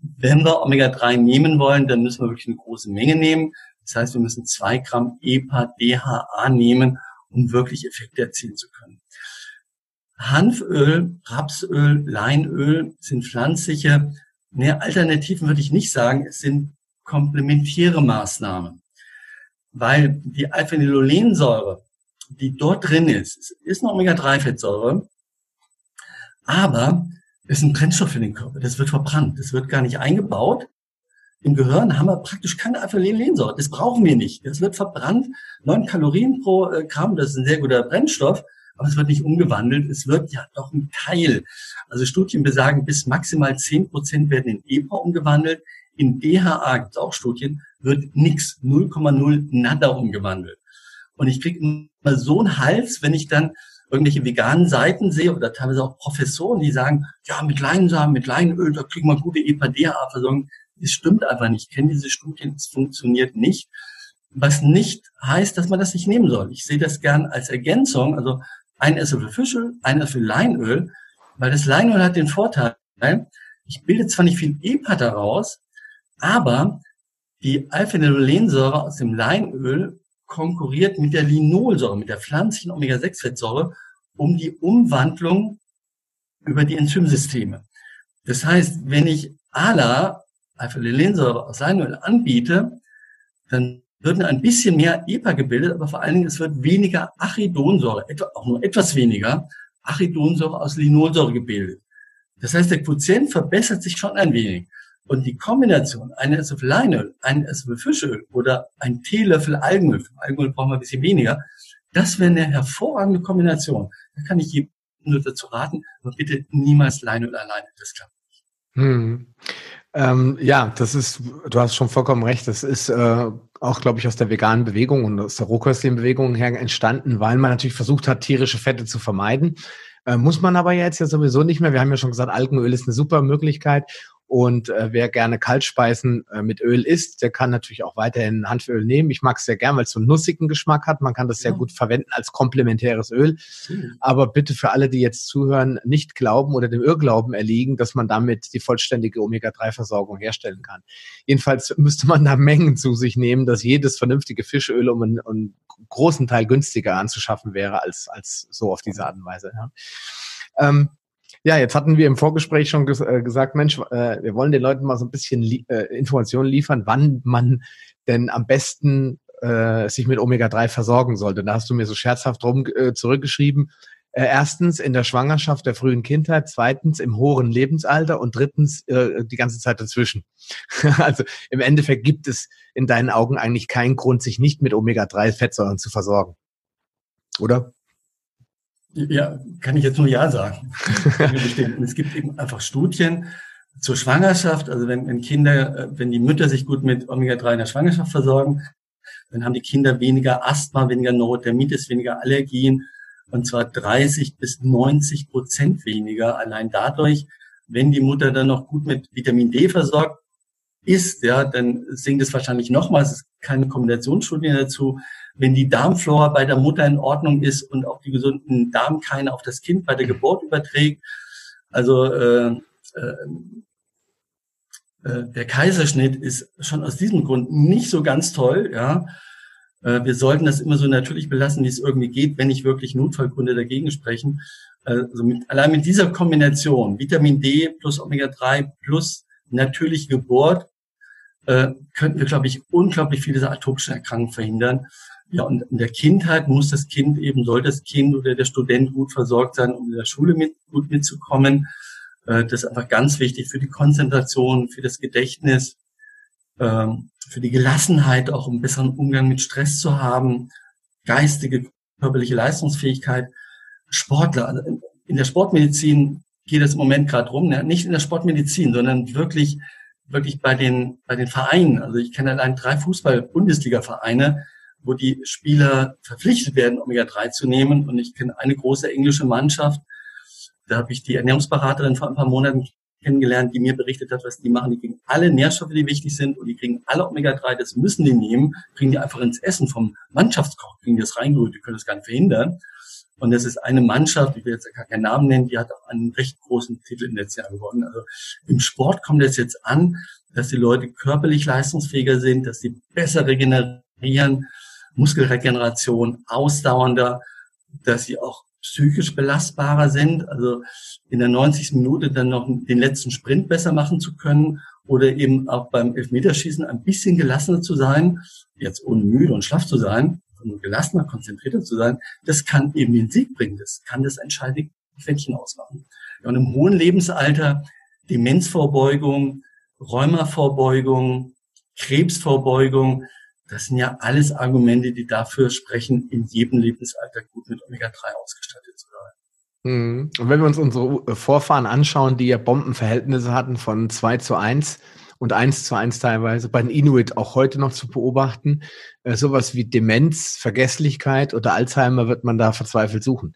[0.00, 3.52] Wenn wir Omega-3 nehmen wollen, dann müssen wir wirklich eine große Menge nehmen.
[3.84, 6.98] Das heißt, wir müssen zwei Gramm EPA, DHA nehmen,
[7.30, 9.00] um wirklich Effekte erzielen zu können.
[10.18, 14.12] Hanföl, Rapsöl, Leinöl sind pflanzliche,
[14.50, 18.82] ne, Alternativen würde ich nicht sagen, es sind komplementäre Maßnahmen.
[19.72, 21.82] Weil die Alphenylolensäure,
[22.28, 25.08] die dort drin ist, ist eine Omega-3-Fettsäure,
[26.44, 27.06] aber
[27.46, 28.60] ist ein Brennstoff für den Körper.
[28.60, 29.38] Das wird verbrannt.
[29.38, 30.66] Das wird gar nicht eingebaut.
[31.40, 33.54] Im Gehirn haben wir praktisch keine Alpha-Lensäure.
[33.56, 34.44] Das brauchen wir nicht.
[34.44, 35.28] Das wird verbrannt.
[35.62, 38.42] Neun Kalorien pro äh, Gramm, das ist ein sehr guter Brennstoff,
[38.76, 39.90] aber es wird nicht umgewandelt.
[39.90, 41.44] Es wird ja doch ein Teil.
[41.88, 45.62] Also Studien besagen, bis maximal zehn Prozent werden in EPA umgewandelt.
[45.96, 50.58] In DHA gibt es auch Studien, wird nix, 0,0 nada umgewandelt.
[51.18, 53.52] Und ich kriege immer so einen Hals, wenn ich dann
[53.90, 58.72] irgendwelche veganen Seiten sehe oder teilweise auch Professoren, die sagen, ja, mit Leinsamen, mit Leinöl,
[58.72, 60.48] da kriegen wir gute EPA-DHA-Versorgung.
[60.76, 61.68] Das stimmt einfach nicht.
[61.68, 63.68] Ich kenne diese Studien, es funktioniert nicht.
[64.30, 66.52] Was nicht heißt, dass man das nicht nehmen soll.
[66.52, 68.40] Ich sehe das gern als Ergänzung, also
[68.78, 70.92] ein Esslöffel Fischöl, ein Esslöffel Leinöl,
[71.36, 72.76] weil das Leinöl hat den Vorteil,
[73.66, 75.58] ich bilde zwar nicht viel EPA daraus,
[76.20, 76.80] aber
[77.42, 79.98] die Alpha-Linolensäure aus dem Leinöl
[80.28, 83.74] konkurriert mit der Linolsäure, mit der pflanzlichen Omega-6-Fettsäure
[84.16, 85.58] um die Umwandlung
[86.44, 87.64] über die Enzymsysteme.
[88.24, 90.22] Das heißt, wenn ich ALA,
[90.56, 92.80] Alpha-Linolsäure aus Leinöl anbiete,
[93.48, 98.04] dann wird ein bisschen mehr EPA gebildet, aber vor allen Dingen es wird weniger Achidonsäure,
[98.34, 99.48] auch nur etwas weniger
[99.82, 101.80] Achidonsäure aus Linolsäure gebildet.
[102.36, 104.68] Das heißt, der Quotient verbessert sich schon ein wenig.
[105.08, 110.70] Und die Kombination, eine Esslöffel Leinöl, ein Esslöffel Fischöl oder ein Teelöffel Algenöl, Algenöl brauchen
[110.70, 111.40] wir ein bisschen weniger,
[111.92, 113.90] das wäre eine hervorragende Kombination.
[114.14, 118.44] Da kann ich jedem nur dazu raten, aber bitte niemals Leinöl alleine, das klappt nicht.
[118.74, 119.34] Hm.
[119.94, 124.06] Ähm, ja, das ist, du hast schon vollkommen recht, das ist äh, auch, glaube ich,
[124.06, 128.06] aus der veganen Bewegung und aus der rohköstlichen Bewegung her entstanden, weil man natürlich versucht
[128.06, 129.54] hat, tierische Fette zu vermeiden.
[130.04, 131.72] Äh, muss man aber jetzt ja sowieso nicht mehr.
[131.72, 133.84] Wir haben ja schon gesagt, Algenöl ist eine super Möglichkeit.
[134.28, 138.84] Und äh, wer gerne Kaltspeisen äh, mit Öl isst, der kann natürlich auch weiterhin Hanföl
[138.84, 139.10] nehmen.
[139.10, 141.00] Ich mag es sehr gern, weil es so einen nussigen Geschmack hat.
[141.00, 141.56] Man kann das sehr ja.
[141.56, 143.38] gut verwenden als komplementäres Öl.
[143.70, 143.96] Mhm.
[144.00, 148.06] Aber bitte für alle, die jetzt zuhören, nicht glauben oder dem Irrglauben erliegen, dass man
[148.06, 150.82] damit die vollständige Omega-3-Versorgung herstellen kann.
[151.24, 155.32] Jedenfalls müsste man da Mengen zu sich nehmen, dass jedes vernünftige Fischöl um einen, um
[155.32, 155.54] einen
[155.88, 159.52] großen Teil günstiger anzuschaffen wäre als, als so auf diese Art und Weise.
[159.54, 159.70] Ja.
[160.58, 160.90] Ähm,
[161.44, 164.62] ja, jetzt hatten wir im Vorgespräch schon ges äh, gesagt, Mensch, äh, wir wollen den
[164.62, 167.62] Leuten mal so ein bisschen li äh, Informationen liefern, wann man
[168.06, 171.44] denn am besten äh, sich mit Omega-3 versorgen sollte.
[171.44, 173.70] Da hast du mir so scherzhaft drum äh, zurückgeschrieben.
[174.12, 179.36] Äh, erstens in der Schwangerschaft der frühen Kindheit, zweitens im hohen Lebensalter und drittens die
[179.36, 180.24] ganze Zeit dazwischen.
[180.98, 185.78] also im Endeffekt gibt es in deinen Augen eigentlich keinen Grund, sich nicht mit Omega-3-Fettsäuren
[185.78, 186.34] zu versorgen.
[187.38, 187.72] Oder?
[188.92, 190.72] Ja, kann ich jetzt nur Ja sagen.
[191.82, 193.26] es gibt eben einfach Studien
[193.80, 197.58] zur Schwangerschaft, also wenn, wenn Kinder, äh, wenn die Mütter sich gut mit Omega-3 in
[197.58, 198.62] der Schwangerschaft versorgen,
[199.30, 202.86] dann haben die Kinder weniger Asthma, weniger Neurodermitis, weniger Allergien.
[203.30, 207.26] Und zwar 30 bis 90 Prozent weniger allein dadurch,
[207.66, 210.22] wenn die Mutter dann noch gut mit Vitamin D versorgt
[210.88, 213.02] ist, ja, dann sinkt es wahrscheinlich nochmal.
[213.02, 214.98] Es ist keine Kombinationsstudie dazu
[215.38, 219.42] wenn die Darmflora bei der Mutter in Ordnung ist und auch die gesunden Darmkeime auf
[219.42, 221.02] das Kind bei der Geburt überträgt.
[221.70, 222.48] Also äh,
[222.94, 223.14] äh,
[225.04, 228.70] äh, der Kaiserschnitt ist schon aus diesem Grund nicht so ganz toll.
[228.74, 229.06] Ja,
[229.82, 232.96] äh, wir sollten das immer so natürlich belassen, wie es irgendwie geht, wenn nicht wirklich
[232.96, 234.40] Notfallgründe dagegen sprechen.
[234.84, 240.66] Also mit, allein mit dieser Kombination Vitamin D plus Omega-3 plus natürliche Geburt
[241.48, 244.86] äh, könnten wir, glaube ich, unglaublich viele dieser atopischen Erkrankungen verhindern.
[245.30, 248.92] Ja, und in der Kindheit muss das Kind eben, soll das Kind oder der Student
[248.92, 251.66] gut versorgt sein, um in der Schule mit, gut mitzukommen.
[252.26, 255.76] Äh, das ist einfach ganz wichtig für die Konzentration, für das Gedächtnis,
[256.60, 260.50] ähm, für die Gelassenheit, auch einen besseren Umgang mit Stress zu haben,
[261.06, 263.28] geistige, körperliche Leistungsfähigkeit.
[263.88, 267.64] Sportler, also in der Sportmedizin geht es im Moment gerade rum, ne?
[267.64, 269.58] nicht in der Sportmedizin, sondern wirklich,
[270.08, 271.82] wirklich bei den, bei den Vereinen.
[271.82, 274.44] Also ich kenne allein drei Fußball-Bundesliga-Vereine,
[274.82, 277.88] wo die Spieler verpflichtet werden, Omega-3 zu nehmen.
[277.88, 279.80] Und ich kenne eine große englische Mannschaft,
[280.68, 282.68] da habe ich die Ernährungsberaterin vor ein paar Monaten
[283.02, 284.72] kennengelernt, die mir berichtet hat, was die machen.
[284.72, 288.12] Die kriegen alle Nährstoffe, die wichtig sind und die kriegen alle Omega-3, das müssen die
[288.12, 291.86] nehmen, kriegen die einfach ins Essen vom Mannschaftskoch, kriegen die das reingeholt, die können das
[291.86, 292.58] gar nicht verhindern.
[293.18, 295.88] Und das ist eine Mannschaft, ich will jetzt gar keinen Namen nennen, die hat auch
[295.88, 297.84] einen recht großen Titel im letzten Jahr gewonnen.
[297.84, 298.00] Also
[298.46, 299.96] im Sport kommt es jetzt an,
[300.34, 304.46] dass die Leute körperlich leistungsfähiger sind, dass sie besser regenerieren,
[304.94, 307.20] Muskelregeneration, ausdauernder,
[307.84, 310.62] dass sie auch psychisch belastbarer sind, also
[311.08, 311.72] in der 90.
[311.74, 316.64] Minute dann noch den letzten Sprint besser machen zu können oder eben auch beim Elfmeterschießen
[316.64, 318.18] ein bisschen gelassener zu sein,
[318.56, 320.22] jetzt ohne müde und schlaff zu sein,
[320.62, 324.70] gelassener, konzentrierter zu sein, das kann eben den Sieg bringen, das kann das entscheidende
[325.02, 325.84] Quäntchen ausmachen.
[326.24, 327.62] und im hohen Lebensalter
[328.10, 329.44] Demenzvorbeugung,
[329.80, 331.34] Rheumavorbeugung,
[331.78, 333.04] Krebsvorbeugung,
[333.48, 338.78] das sind ja alles Argumente, die dafür sprechen, in jedem Lebensalter gut mit Omega-3 ausgestattet
[338.78, 339.72] zu sein.
[339.72, 340.10] Mhm.
[340.18, 344.34] Und wenn wir uns unsere äh, Vorfahren anschauen, die ja Bombenverhältnisse hatten von 2 zu
[344.34, 344.78] 1
[345.18, 348.62] und 1 zu 1 teilweise, bei den Inuit auch heute noch zu beobachten,
[349.02, 353.34] äh, sowas wie Demenz, Vergesslichkeit oder Alzheimer wird man da verzweifelt suchen.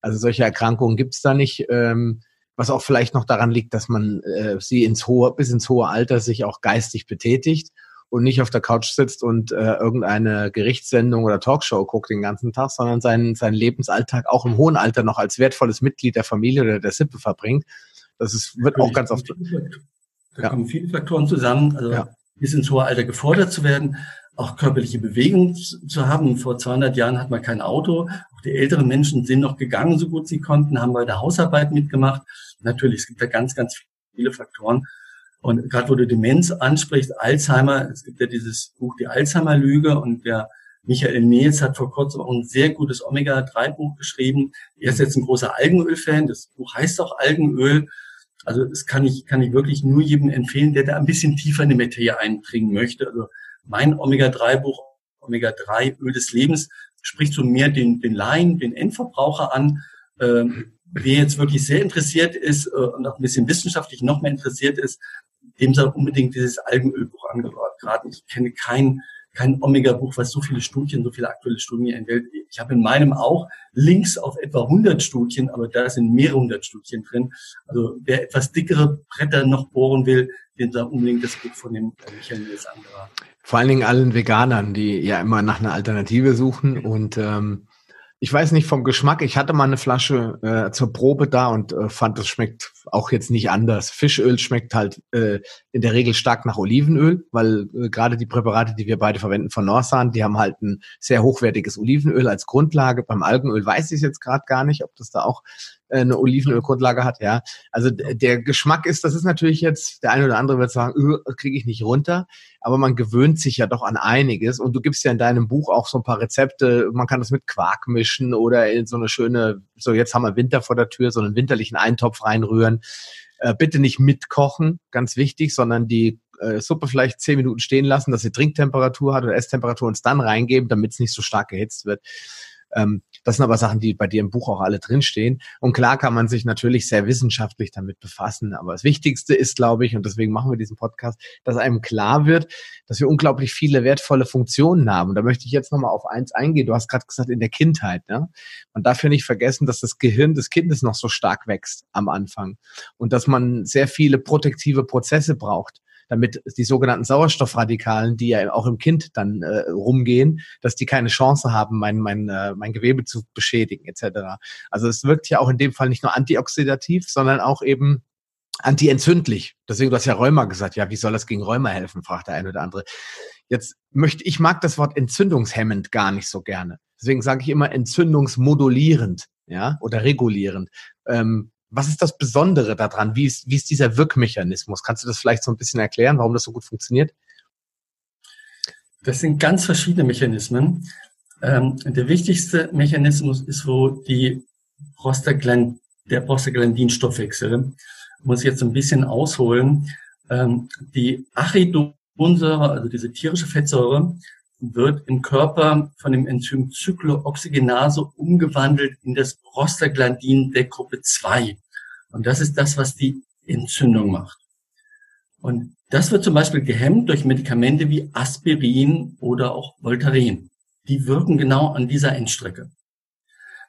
[0.00, 2.20] Also solche Erkrankungen gibt es da nicht, ähm,
[2.56, 5.88] was auch vielleicht noch daran liegt, dass man äh, sie ins hohe, bis ins hohe
[5.88, 7.70] Alter sich auch geistig betätigt
[8.10, 12.52] und nicht auf der Couch sitzt und äh, irgendeine Gerichtssendung oder Talkshow guckt den ganzen
[12.52, 16.62] Tag, sondern seinen, seinen Lebensalltag auch im hohen Alter noch als wertvolles Mitglied der Familie
[16.62, 17.64] oder der Sippe verbringt.
[18.18, 19.28] Das ist, wird auch ganz oft.
[20.34, 20.48] Da ja.
[20.48, 21.76] kommen viele Faktoren zusammen.
[21.76, 22.08] Also ja.
[22.36, 23.96] bis ins hohe Alter gefordert zu werden,
[24.36, 26.36] auch körperliche Bewegung zu haben.
[26.36, 28.08] Vor 200 Jahren hat man kein Auto.
[28.08, 31.72] Auch die älteren Menschen sind noch gegangen, so gut sie konnten, haben bei der Hausarbeit
[31.72, 32.22] mitgemacht.
[32.60, 33.80] Natürlich, es gibt da ganz, ganz
[34.14, 34.84] viele Faktoren.
[35.40, 40.24] Und gerade wo du Demenz ansprichst, Alzheimer, es gibt ja dieses Buch Die Alzheimer-Lüge und
[40.24, 40.48] der
[40.84, 44.52] Michael Nils hat vor kurzem auch ein sehr gutes Omega-3-Buch geschrieben.
[44.78, 46.26] Er ist jetzt ein großer Algenöl-Fan.
[46.26, 47.88] Das Buch heißt auch Algenöl.
[48.44, 51.62] Also das kann ich, kann ich wirklich nur jedem empfehlen, der da ein bisschen tiefer
[51.62, 53.06] in die Materie eindringen möchte.
[53.06, 53.28] Also
[53.64, 54.82] mein Omega-3-Buch,
[55.20, 56.68] Omega-3 Öl des Lebens,
[57.02, 59.82] spricht so mehr den, den Laien, den Endverbraucher an.
[60.20, 64.30] Ähm, wer jetzt wirklich sehr interessiert ist äh, und auch ein bisschen wissenschaftlich noch mehr
[64.30, 65.00] interessiert ist,
[65.60, 68.10] dem soll unbedingt dieses Algenölbuch angeraten.
[68.10, 69.00] Ich kenne kein,
[69.34, 72.26] kein Omega-Buch, was so viele Studien, so viele aktuelle Studien enthält.
[72.50, 76.64] Ich habe in meinem auch Links auf etwa 100 Studien, aber da sind mehrere hundert
[76.64, 77.32] Studien drin.
[77.66, 81.92] Also wer etwas dickere Bretter noch bohren will, den soll unbedingt das Buch von dem
[82.16, 83.12] Michael Nils angeraten.
[83.42, 87.66] Vor allen Dingen allen Veganern, die ja immer nach einer Alternative suchen und ähm,
[88.24, 89.20] ich weiß nicht vom Geschmack.
[89.20, 93.12] Ich hatte mal eine Flasche äh, zur Probe da und äh, fand, es schmeckt auch
[93.12, 93.90] jetzt nicht anders.
[93.90, 95.40] Fischöl schmeckt halt äh,
[95.72, 99.50] in der Regel stark nach Olivenöl, weil äh, gerade die Präparate, die wir beide verwenden
[99.50, 103.02] von Norsan, die haben halt ein sehr hochwertiges Olivenöl als Grundlage.
[103.02, 105.42] Beim Algenöl weiß ich jetzt gerade gar nicht, ob das da auch
[106.00, 107.42] eine Olivenölgrundlage hat, ja.
[107.70, 111.18] Also der Geschmack ist, das ist natürlich jetzt, der eine oder andere wird sagen, öh,
[111.36, 112.26] kriege ich nicht runter,
[112.60, 115.68] aber man gewöhnt sich ja doch an einiges und du gibst ja in deinem Buch
[115.68, 119.08] auch so ein paar Rezepte, man kann das mit Quark mischen oder in so eine
[119.08, 122.80] schöne, so jetzt haben wir Winter vor der Tür, so einen winterlichen Eintopf reinrühren.
[123.38, 128.10] Äh, bitte nicht mitkochen, ganz wichtig, sondern die äh, Suppe vielleicht zehn Minuten stehen lassen,
[128.10, 131.48] dass sie Trinktemperatur hat oder Esstemperatur und es dann reingeben, damit es nicht so stark
[131.48, 132.00] gehitzt wird.
[132.74, 135.40] Ähm, das sind aber Sachen, die bei dir im Buch auch alle drinstehen.
[135.60, 138.54] Und klar kann man sich natürlich sehr wissenschaftlich damit befassen.
[138.54, 142.26] Aber das Wichtigste ist, glaube ich, und deswegen machen wir diesen Podcast, dass einem klar
[142.26, 142.52] wird,
[142.86, 145.10] dass wir unglaublich viele wertvolle Funktionen haben.
[145.10, 146.66] Und da möchte ich jetzt nochmal auf eins eingehen.
[146.66, 148.06] Du hast gerade gesagt, in der Kindheit.
[148.08, 148.28] Ne?
[148.74, 152.08] Man darf ja nicht vergessen, dass das Gehirn des Kindes noch so stark wächst am
[152.08, 152.58] Anfang.
[152.98, 158.66] Und dass man sehr viele protektive Prozesse braucht damit die sogenannten Sauerstoffradikalen, die ja auch
[158.66, 163.04] im Kind dann äh, rumgehen, dass die keine Chance haben, mein, mein, äh, mein Gewebe
[163.04, 164.38] zu beschädigen etc.
[164.70, 168.02] Also es wirkt ja auch in dem Fall nicht nur antioxidativ, sondern auch eben
[168.58, 169.56] antientzündlich.
[169.68, 170.76] Deswegen, du hast ja Rheuma gesagt.
[170.76, 172.84] Ja, wie soll das gegen Rheuma helfen, fragt der eine oder andere.
[173.48, 176.78] Jetzt möchte, ich mag das Wort entzündungshemmend gar nicht so gerne.
[177.00, 180.70] Deswegen sage ich immer entzündungsmodulierend, ja, oder regulierend.
[181.06, 183.16] Ähm, was ist das Besondere daran?
[183.16, 184.82] Wie ist, wie ist dieser Wirkmechanismus?
[184.82, 187.12] Kannst du das vielleicht so ein bisschen erklären, warum das so gut funktioniert?
[189.02, 190.88] Das sind ganz verschiedene Mechanismen.
[191.42, 194.44] Ähm, der wichtigste Mechanismus ist, wo die
[194.96, 197.72] Prostagland, der Prostaglandinstoffwechsel,
[198.22, 199.90] muss ich jetzt ein bisschen ausholen,
[200.30, 204.16] ähm, die Arachidonsäure, also diese tierische Fettsäure,
[204.60, 211.58] wird im Körper von dem Enzym Cyclooxygenase umgewandelt in das Prostaglandin der Gruppe 2.
[212.14, 214.38] Und das ist das, was die Entzündung macht.
[215.40, 220.48] Und das wird zum Beispiel gehemmt durch Medikamente wie Aspirin oder auch Voltaren.
[220.86, 222.70] Die wirken genau an dieser Endstrecke.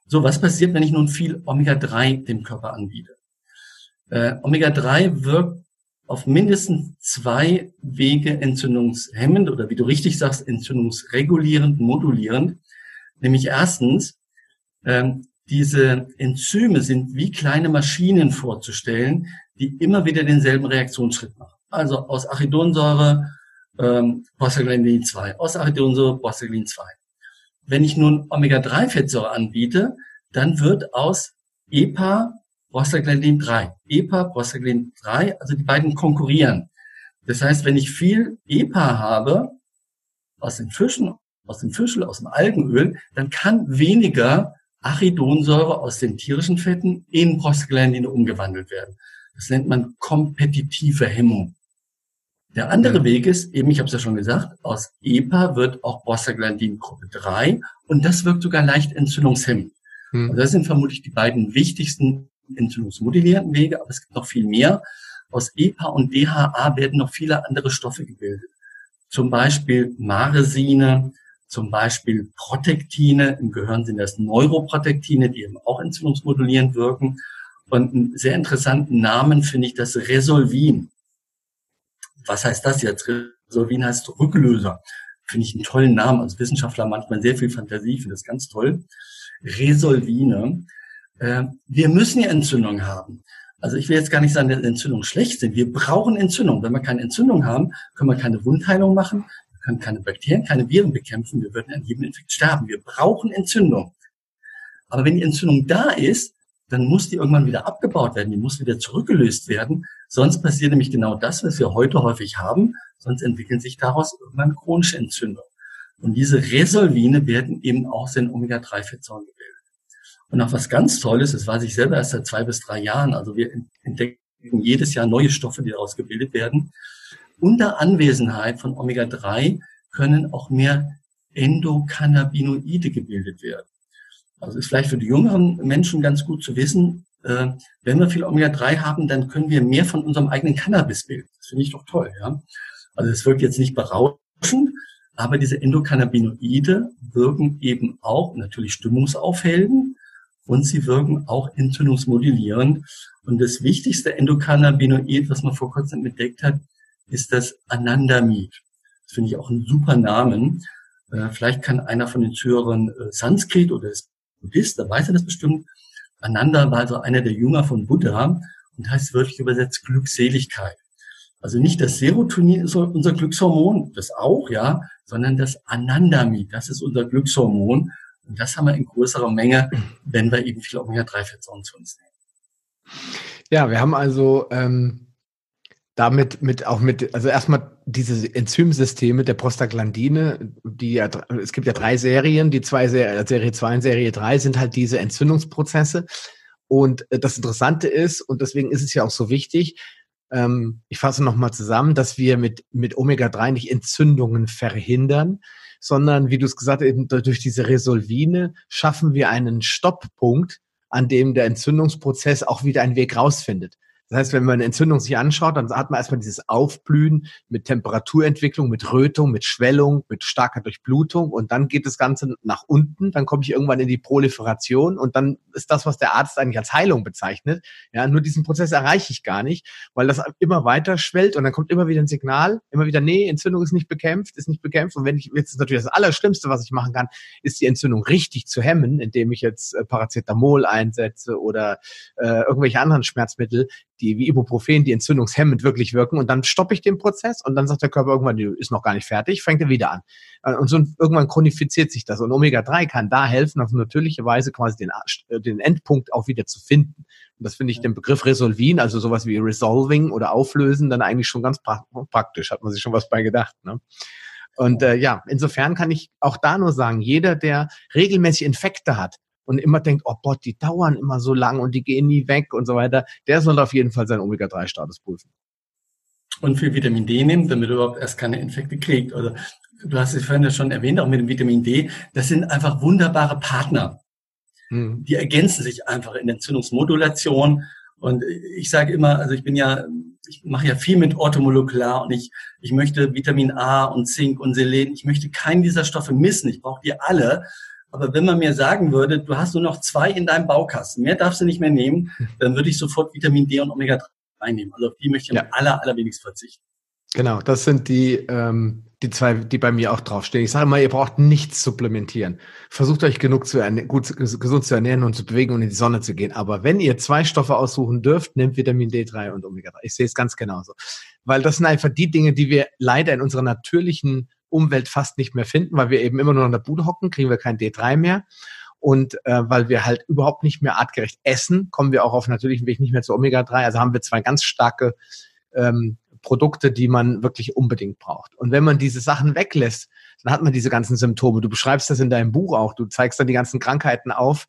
[0.06, 3.18] So, was passiert, wenn ich nun viel Omega-3 dem Körper anbiete?
[4.12, 5.66] Äh, Omega-3 wirkt
[6.06, 12.60] auf mindestens zwei Wege entzündungshemmend oder wie du richtig sagst, entzündungsregulierend, modulierend.
[13.20, 14.20] Nämlich erstens,
[14.86, 21.58] ähm, diese Enzyme sind wie kleine Maschinen vorzustellen, die immer wieder denselben Reaktionsschritt machen.
[21.70, 23.30] Also aus Arachidonsäure
[23.80, 26.84] ähm, Prostaglandin 2, aus Arachidonsäure Prostaglandin 2.
[27.68, 29.96] Wenn ich nun Omega-3-Fettsäure anbiete,
[30.32, 31.34] dann wird aus
[31.70, 32.34] EPA
[32.72, 33.74] Prostaglandin 3.
[33.88, 36.70] EPA, Prostaglandin 3, also die beiden konkurrieren.
[37.26, 39.52] Das heißt, wenn ich viel EPA habe
[40.40, 41.14] aus den Fischen,
[41.48, 44.55] aus dem Fischel, aus dem Algenöl, dann kann weniger
[44.86, 48.96] Arachidonsäure aus den tierischen Fetten in Prostaglandine umgewandelt werden.
[49.34, 51.56] Das nennt man kompetitive Hemmung.
[52.50, 56.04] Der andere Weg ist, eben, ich habe es ja schon gesagt, aus EPA wird auch
[56.04, 59.74] Prostaglandin Gruppe 3 und das wirkt sogar leicht entzündungshemmend.
[60.12, 60.30] Hm.
[60.30, 64.84] Also das sind vermutlich die beiden wichtigsten entzündungsmodellierenden Wege, aber es gibt noch viel mehr.
[65.32, 68.50] Aus EPA und DHA werden noch viele andere Stoffe gebildet.
[69.10, 71.12] Zum Beispiel Maresine,
[71.48, 73.38] zum Beispiel Protektine.
[73.40, 77.20] Im Gehirn sind das Neuroprotektine, die eben auch entzündungsmodulierend wirken.
[77.70, 80.92] Und einen sehr interessanten Namen finde ich das Resolvin.
[82.26, 83.08] Was heißt das jetzt?
[83.50, 84.82] Resolvin heißt Rücklöser.
[85.24, 86.22] Finde ich einen tollen Namen.
[86.22, 88.84] Als Wissenschaftler manchmal sehr viel Fantasie, finde das ganz toll.
[89.44, 90.66] Resolvine
[91.20, 93.24] äh, wir müssen ja Entzündung haben.
[93.62, 95.56] Also ich will jetzt gar nicht sagen, dass Entzündungen schlecht sind.
[95.56, 96.62] Wir brauchen Entzündung.
[96.62, 99.26] Wenn wir keine Entzündung haben, können wir keine Wundheilung machen,
[99.66, 101.42] können keine Bakterien, keine Viren bekämpfen.
[101.42, 102.68] Wir würden an jedem Infekt sterben.
[102.68, 103.94] Wir brauchen Entzündung.
[104.90, 106.34] Aber wenn die Entzündung da ist,
[106.70, 109.86] dann muss die irgendwann wieder abgebaut werden, die muss wieder zurückgelöst werden.
[110.08, 112.76] Sonst passiert nämlich genau das, was wir heute häufig haben.
[112.98, 115.50] Sonst entwickeln sich daraus irgendwann chronische Entzündungen.
[116.00, 119.26] Und diese Resolvine werden eben auch in Omega-3-Fettsäuren
[120.30, 123.14] und auch was ganz Tolles, das weiß ich selber erst seit zwei bis drei Jahren,
[123.14, 123.52] also wir
[123.84, 126.74] entdecken jedes Jahr neue Stoffe, die daraus gebildet werden.
[127.40, 129.60] Unter Anwesenheit von Omega-3
[129.92, 130.92] können auch mehr
[131.34, 133.68] Endokannabinoide gebildet werden.
[134.40, 137.48] Also ist vielleicht für die jüngeren Menschen ganz gut zu wissen, äh,
[137.84, 141.30] wenn wir viel Omega-3 haben, dann können wir mehr von unserem eigenen Cannabis bilden.
[141.38, 142.42] Das finde ich doch toll, ja.
[142.96, 144.72] Also es wirkt jetzt nicht berauschend,
[145.16, 149.96] aber diese Endokannabinoide wirken eben auch natürlich stimmungsaufhellend,
[150.46, 152.86] und sie wirken auch entzündungsmodulierend.
[153.24, 156.60] Und das wichtigste Endokannabinoid, was man vor kurzem entdeckt hat,
[157.08, 158.54] ist das Anandamid.
[159.06, 160.64] Das finde ich auch einen super Namen.
[161.12, 164.10] Äh, vielleicht kann einer von den Zuhörern äh, Sanskrit oder ist
[164.42, 165.66] Buddhist, da weiß er das bestimmt.
[166.20, 168.40] Ananda war also einer der Jünger von Buddha
[168.78, 170.78] und heißt wörtlich übersetzt Glückseligkeit.
[171.42, 176.82] Also nicht das Serotonin ist unser Glückshormon, das auch, ja, sondern das Anandamid, das ist
[176.82, 177.92] unser Glückshormon.
[178.28, 179.70] Und das haben wir in größerer Menge,
[180.04, 182.96] wenn wir eben viele Omega-3-Fettsäuren zu uns nehmen.
[183.52, 185.05] Ja, wir haben also ähm,
[185.96, 191.10] damit mit auch mit, also erstmal diese Enzymsysteme der Prostaglandine, die ja,
[191.42, 194.76] es gibt ja drei Serien, die zwei Serien, Serie 2 und Serie 3 sind halt
[194.76, 196.06] diese Entzündungsprozesse.
[196.68, 199.82] Und äh, das Interessante ist, und deswegen ist es ja auch so wichtig,
[200.32, 205.40] ähm, ich fasse nochmal zusammen, dass wir mit, mit Omega-3 nicht Entzündungen verhindern,
[205.80, 211.08] sondern wie du es gesagt hast, eben durch diese Resolvine schaffen wir einen Stopppunkt, an
[211.08, 213.78] dem der Entzündungsprozess auch wieder einen Weg rausfindet.
[214.10, 217.66] Das heißt, wenn man eine Entzündung sich anschaut, dann hat man erstmal dieses Aufblühen mit
[217.66, 223.12] Temperaturentwicklung, mit Rötung, mit Schwellung, mit starker Durchblutung und dann geht das Ganze nach unten,
[223.12, 226.60] dann komme ich irgendwann in die Proliferation und dann ist das, was der Arzt eigentlich
[226.60, 227.66] als Heilung bezeichnet.
[227.94, 231.54] Ja, nur diesen Prozess erreiche ich gar nicht, weil das immer weiter schwellt und dann
[231.54, 234.96] kommt immer wieder ein Signal, immer wieder, nee, Entzündung ist nicht bekämpft, ist nicht bekämpft
[234.98, 237.08] und wenn ich, jetzt ist natürlich das Allerschlimmste, was ich machen kann,
[237.42, 241.80] ist die Entzündung richtig zu hemmen, indem ich jetzt äh, Paracetamol einsetze oder
[242.18, 243.68] äh, irgendwelche anderen Schmerzmittel,
[244.02, 247.68] die wie Ibuprofen, die entzündungshemmend wirklich wirken und dann stoppe ich den Prozess und dann
[247.68, 250.02] sagt der Körper irgendwann, die ist noch gar nicht fertig, fängt er wieder an.
[250.44, 254.52] Äh, und so irgendwann chronifiziert sich das und Omega-3 kann da helfen, auf natürliche Weise
[254.52, 254.92] quasi den,
[255.30, 257.06] äh, den Endpunkt auch wieder zu finden.
[257.38, 261.28] Und das finde ich den Begriff Resolvin, also sowas wie Resolving oder Auflösen, dann eigentlich
[261.28, 263.56] schon ganz pra praktisch, hat man sich schon was bei gedacht.
[263.64, 263.80] Ne?
[264.56, 269.18] Und äh, ja, insofern kann ich auch da nur sagen, jeder, der regelmäßig Infekte hat,
[269.46, 272.54] und immer denkt, oh Gott, die dauern immer so lang und die gehen nie weg
[272.54, 275.32] und so weiter, der soll auf jeden Fall seinen Omega-3-Status prüfen.
[276.42, 279.14] Und für Vitamin D nimmt, damit er überhaupt erst keine Infekte kriegt.
[279.14, 282.28] Oder also, du hast es vorhin ja schon erwähnt, auch mit dem Vitamin D, das
[282.28, 284.02] sind einfach wunderbare Partner.
[284.70, 285.04] Mhm.
[285.06, 287.64] Die ergänzen sich einfach in der Entzündungsmodulation.
[288.00, 288.24] Und
[288.58, 289.86] ich sage immer, also ich bin ja,
[290.28, 294.56] ich mache ja viel mit Orthomolekular und ich, ich möchte Vitamin A und Zink und
[294.56, 296.50] Selen, ich möchte keinen dieser Stoffe missen.
[296.50, 297.44] Ich brauche die alle.
[297.96, 301.16] Aber wenn man mir sagen würde, du hast nur noch zwei in deinem Baukasten, mehr
[301.16, 304.04] darfst du nicht mehr nehmen, dann würde ich sofort Vitamin D und Omega-3
[304.40, 304.74] einnehmen.
[304.74, 305.44] Also auf die möchte ich ja.
[305.44, 306.64] am aller, allerwenigst verzichten.
[307.14, 310.44] Genau, das sind die, ähm, die zwei, die bei mir auch draufstehen.
[310.44, 312.40] Ich sage mal, ihr braucht nichts supplementieren.
[312.70, 316.02] Versucht euch genug zu gut, gesund zu ernähren und zu bewegen und in die Sonne
[316.02, 316.34] zu gehen.
[316.34, 319.78] Aber wenn ihr zwei Stoffe aussuchen dürft, nehmt Vitamin D3 und Omega-3.
[319.84, 320.74] Ich sehe es ganz genauso.
[321.24, 325.36] Weil das sind einfach die Dinge, die wir leider in unserer natürlichen Umwelt fast nicht
[325.36, 327.98] mehr finden, weil wir eben immer nur in der Bude hocken, kriegen wir kein D3
[327.98, 328.24] mehr.
[328.80, 332.68] Und äh, weil wir halt überhaupt nicht mehr artgerecht essen, kommen wir auch auf natürlichen
[332.68, 333.52] Weg nicht mehr zu Omega-3.
[333.52, 334.94] Also haben wir zwei ganz starke
[335.54, 338.36] ähm, Produkte, die man wirklich unbedingt braucht.
[338.36, 339.90] Und wenn man diese Sachen weglässt,
[340.24, 341.42] dann hat man diese ganzen Symptome.
[341.42, 342.74] Du beschreibst das in deinem Buch auch.
[342.74, 344.48] Du zeigst dann die ganzen Krankheiten auf.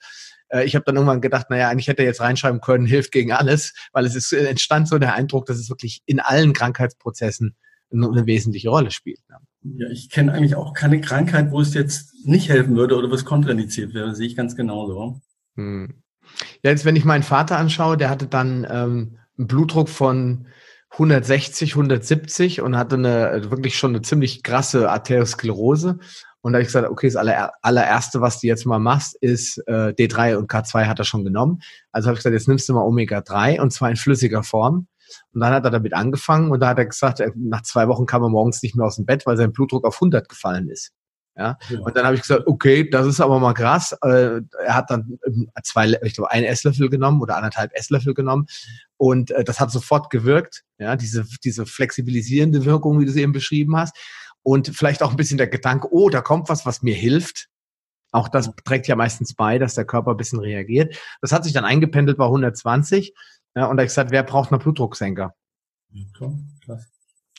[0.49, 3.33] Äh, ich habe dann irgendwann gedacht, naja, eigentlich hätte er jetzt reinschreiben können, hilft gegen
[3.33, 7.57] alles, weil es ist, entstand so der Eindruck, dass es wirklich in allen Krankheitsprozessen
[7.93, 9.21] eine wesentliche Rolle spielt.
[9.75, 13.15] Ja, ich kenne eigentlich auch keine Krankheit, wo es jetzt nicht helfen würde oder wo
[13.15, 14.15] es kontraindiziert wäre.
[14.15, 15.21] Sehe ich ganz genauso.
[15.57, 16.03] Hm.
[16.63, 20.47] Ja, jetzt, wenn ich meinen Vater anschaue, der hatte dann ähm, einen Blutdruck von
[20.93, 25.99] 160, 170 und hatte eine also wirklich schon eine ziemlich krasse Arteriosklerose.
[26.41, 29.59] Und da habe ich gesagt, okay, das aller, allererste, was du jetzt mal machst, ist
[29.67, 31.61] äh, D3 und K2 hat er schon genommen.
[31.91, 34.87] Also habe ich gesagt, jetzt nimmst du mal Omega-3 und zwar in flüssiger Form.
[35.33, 38.23] Und dann hat er damit angefangen und da hat er gesagt, nach zwei Wochen kam
[38.23, 40.93] er morgens nicht mehr aus dem Bett, weil sein Blutdruck auf 100 gefallen ist.
[41.37, 41.59] Ja?
[41.69, 41.81] ja.
[41.81, 43.97] Und dann habe ich gesagt, okay, das ist aber mal krass.
[44.03, 48.47] Äh, er hat dann ähm, zwei, ich glaube, einen Esslöffel genommen oder anderthalb Esslöffel genommen
[48.97, 50.63] und äh, das hat sofort gewirkt.
[50.79, 53.97] Ja, diese diese flexibilisierende Wirkung, wie du sie eben beschrieben hast,
[54.43, 57.49] und vielleicht auch ein bisschen der Gedanke, oh, da kommt was, was mir hilft.
[58.13, 60.97] Auch das trägt ja meistens bei, dass der Körper ein bisschen reagiert.
[61.21, 63.13] Das hat sich dann eingependelt bei 120
[63.57, 65.35] ja, und da ich gesagt, wer braucht noch Blutdrucksenker?
[66.21, 66.33] Ja,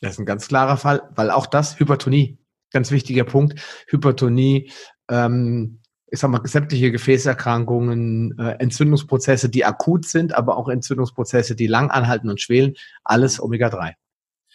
[0.01, 2.39] das ist ein ganz klarer Fall, weil auch das Hypertonie,
[2.71, 4.71] ganz wichtiger Punkt, Hypertonie,
[5.09, 11.67] ähm, ich sag mal, sämtliche Gefäßerkrankungen, äh, Entzündungsprozesse, die akut sind, aber auch Entzündungsprozesse, die
[11.67, 13.93] lang anhalten und schwelen, alles Omega-3.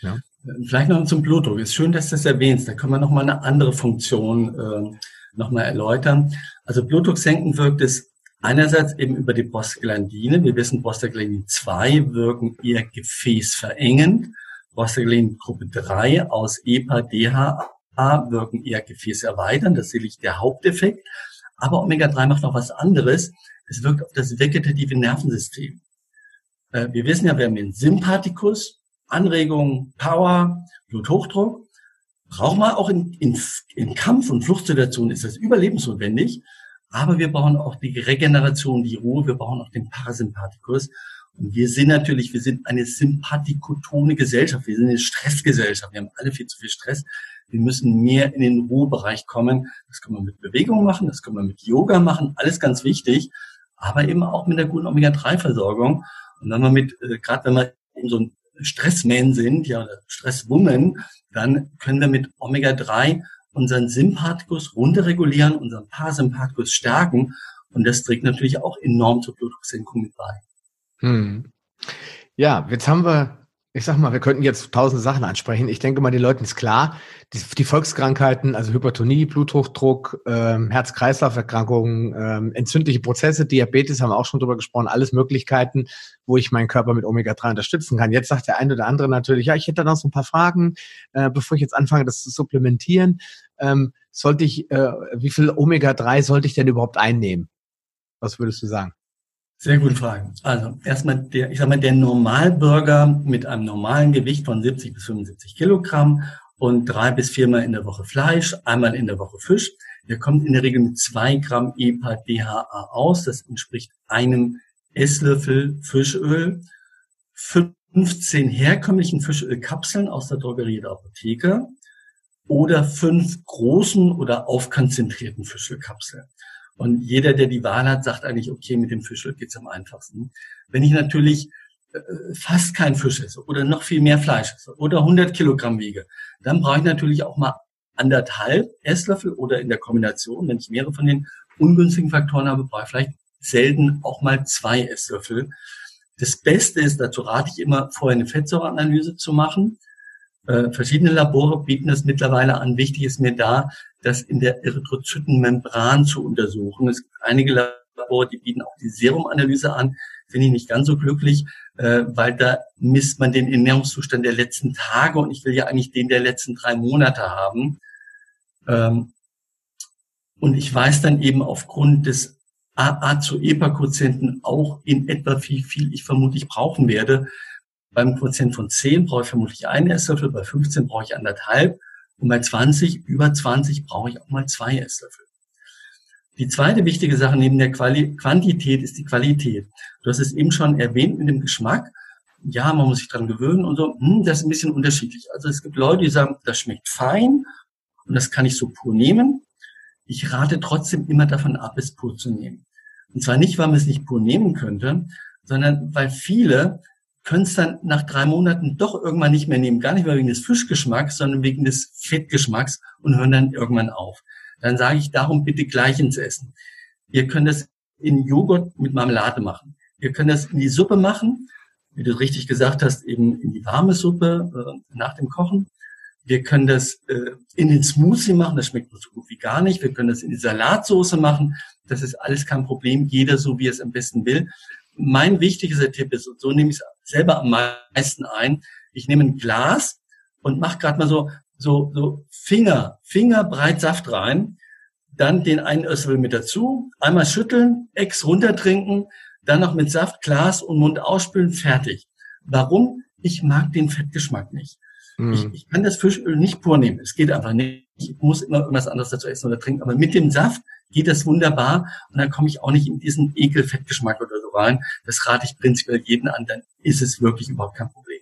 [0.00, 0.18] Ja.
[0.66, 1.60] Vielleicht noch zum Blutdruck.
[1.60, 2.66] Ist schön, dass du das erwähnst.
[2.66, 4.98] Da können wir noch mal eine andere Funktion äh,
[5.34, 6.32] noch mal erläutern.
[6.64, 8.11] Also Blutdruck senken wirkt es
[8.42, 10.42] Einerseits eben über die Prostaglandine.
[10.42, 14.34] Wir wissen, Prostaglandin 2 wirken eher gefäßverengend.
[14.74, 17.70] Prostaglandin Gruppe 3 aus EPA, DHA
[18.30, 19.78] wirken eher gefäßerweiternd.
[19.78, 21.06] Das ist sicherlich der Haupteffekt.
[21.56, 23.30] Aber Omega-3 macht noch was anderes.
[23.68, 25.80] Es wirkt auf das vegetative Nervensystem.
[26.72, 31.64] Äh, wir wissen ja, wir haben den Sympathikus, Anregung, Power, Bluthochdruck.
[32.28, 33.38] Braucht man auch in, in,
[33.76, 36.42] in Kampf- und Fluchtsituationen ist das überlebensnotwendig.
[36.92, 39.26] Aber wir brauchen auch die Regeneration, die Ruhe.
[39.26, 40.90] Wir brauchen auch den Parasympathikus.
[41.38, 44.66] Und wir sind natürlich, wir sind eine sympathikotone Gesellschaft.
[44.66, 45.92] Wir sind eine Stressgesellschaft.
[45.92, 47.04] Wir haben alle viel zu viel Stress.
[47.48, 49.70] Wir müssen mehr in den Ruhebereich kommen.
[49.88, 53.30] Das kann man mit Bewegung machen, das kann man mit Yoga machen, alles ganz wichtig.
[53.76, 56.04] Aber eben auch mit der guten Omega-3-Versorgung.
[56.40, 60.96] Und wenn man mit, äh, gerade wenn wir eben so ein Stressman sind, ja, Stresswoman,
[61.32, 63.22] dann können wir mit Omega-3
[63.52, 67.34] unseren Sympathikus runterregulieren, unseren Parasympathikus stärken.
[67.70, 70.40] Und das trägt natürlich auch enorm zur Blutdrucksenkung mit bei.
[70.98, 71.50] Hm.
[72.36, 73.41] Ja, jetzt haben wir
[73.74, 75.66] ich sag mal, wir könnten jetzt tausende Sachen ansprechen.
[75.66, 77.00] Ich denke mal, den Leuten ist klar,
[77.32, 84.26] die, die Volkskrankheiten, also Hypertonie, Bluthochdruck, ähm, Herz-Kreislauf-Erkrankungen, ähm, entzündliche Prozesse, Diabetes, haben wir auch
[84.26, 85.86] schon drüber gesprochen, alles Möglichkeiten,
[86.26, 88.12] wo ich meinen Körper mit Omega-3 unterstützen kann.
[88.12, 90.24] Jetzt sagt der eine oder andere natürlich, ja, ich hätte da noch so ein paar
[90.24, 90.74] Fragen,
[91.14, 93.20] äh, bevor ich jetzt anfange, das zu supplementieren.
[93.58, 97.48] Ähm, sollte ich, äh, wie viel Omega-3 sollte ich denn überhaupt einnehmen?
[98.20, 98.92] Was würdest du sagen?
[99.64, 100.34] Sehr gute Frage.
[100.42, 105.04] Also erstmal der, ich sag mal, der Normalbürger mit einem normalen Gewicht von 70 bis
[105.04, 106.24] 75 Kilogramm
[106.58, 109.70] und drei bis viermal in der Woche Fleisch, einmal in der Woche Fisch,
[110.08, 113.22] der kommt in der Regel mit zwei Gramm EPA-DHA aus.
[113.22, 114.58] Das entspricht einem
[114.94, 116.64] Esslöffel Fischöl.
[117.34, 121.68] 15 herkömmlichen Fischölkapseln aus der Drogerie der Apotheke
[122.48, 126.24] oder fünf großen oder aufkonzentrierten Fischölkapseln.
[126.82, 130.32] Und jeder, der die Wahl hat, sagt eigentlich, okay, mit dem Fischöl geht's am einfachsten.
[130.66, 131.48] Wenn ich natürlich
[131.92, 132.00] äh,
[132.34, 136.06] fast kein Fisch esse oder noch viel mehr Fleisch esse oder 100 Kilogramm wiege,
[136.40, 137.54] dann brauche ich natürlich auch mal
[137.94, 141.28] anderthalb Esslöffel oder in der Kombination, wenn ich mehrere von den
[141.60, 145.50] ungünstigen Faktoren habe, brauche ich vielleicht selten auch mal zwei Esslöffel.
[146.18, 149.78] Das Beste ist, dazu rate ich immer, vorher eine Fettsäureanalyse zu machen.
[150.48, 152.76] Äh, verschiedene Labore bieten das mittlerweile an.
[152.76, 153.68] Wichtig ist mir da,
[154.02, 156.88] das in der Erythrozytenmembran zu untersuchen.
[156.88, 159.96] Es gibt einige Labore, die bieten auch die Serumanalyse an.
[160.28, 161.44] Finde ich nicht ganz so glücklich,
[161.78, 165.92] äh, weil da misst man den Ernährungszustand der letzten Tage und ich will ja eigentlich
[165.92, 167.80] den der letzten drei Monate haben.
[168.66, 169.12] Ähm,
[170.40, 172.40] und ich weiß dann eben aufgrund des
[172.74, 177.28] AA zu EPA-Quotienten auch in etwa, wie viel ich vermutlich brauchen werde.
[177.90, 181.78] Beim Quotient von 10 brauche ich vermutlich einen Esslöffel, bei 15 brauche ich anderthalb
[182.22, 185.24] und bei 20, über 20 brauche ich auch mal zwei Esslöffel.
[186.38, 189.66] Die zweite wichtige Sache neben der Quali Quantität ist die Qualität.
[190.04, 191.90] Du hast es eben schon erwähnt mit dem Geschmack.
[192.44, 193.96] Ja, man muss sich dran gewöhnen und so.
[193.98, 195.26] Hm, das ist ein bisschen unterschiedlich.
[195.34, 197.44] Also es gibt Leute, die sagen, das schmeckt fein
[198.06, 199.42] und das kann ich so pur nehmen.
[200.06, 202.66] Ich rate trotzdem immer davon ab, es pur zu nehmen.
[203.12, 205.06] Und zwar nicht, weil man es nicht pur nehmen könnte,
[205.42, 206.84] sondern weil viele
[207.24, 209.80] können es dann nach drei Monaten doch irgendwann nicht mehr nehmen.
[209.80, 214.22] Gar nicht mehr wegen des Fischgeschmacks, sondern wegen des Fettgeschmacks und hören dann irgendwann auf.
[214.60, 216.54] Dann sage ich darum bitte gleich ins Essen.
[217.08, 217.68] Ihr könnt das
[217.98, 219.76] in Joghurt mit Marmelade machen.
[219.98, 221.48] Ihr könnt das in die Suppe machen,
[221.92, 225.68] wie du richtig gesagt hast, eben in die warme Suppe äh, nach dem Kochen.
[226.24, 229.82] Wir können das äh, in den Smoothie machen, das schmeckt so gut wie gar nicht.
[229.82, 231.56] Wir können das in die Salatsoße machen,
[231.86, 234.48] das ist alles kein Problem, jeder so wie er es am besten will.
[234.96, 238.62] Mein wichtigster Tipp ist, und so nehme ich es selber am meisten ein,
[238.92, 240.00] ich nehme ein Glas
[240.42, 244.58] und mache gerade mal so, so, so Finger, Fingerbreit Saft rein,
[245.14, 249.06] dann den einen Esslöffel mit dazu, einmal schütteln, Ex runtertrinken,
[249.42, 252.06] dann noch mit Saft, Glas und Mund ausspülen, fertig.
[252.44, 253.04] Warum?
[253.18, 254.78] Ich mag den Fettgeschmack nicht.
[255.16, 255.32] Mhm.
[255.32, 257.00] Ich, ich kann das Fischöl nicht pur nehmen.
[257.00, 257.88] Es geht einfach nicht.
[257.96, 259.82] Ich muss immer irgendwas anderes dazu essen oder trinken.
[259.82, 260.62] Aber mit dem Saft
[260.92, 264.78] geht das wunderbar und dann komme ich auch nicht in diesen Ekelfettgeschmack oder so rein.
[265.04, 268.20] Das rate ich prinzipiell jeden an, dann ist es wirklich überhaupt kein Problem.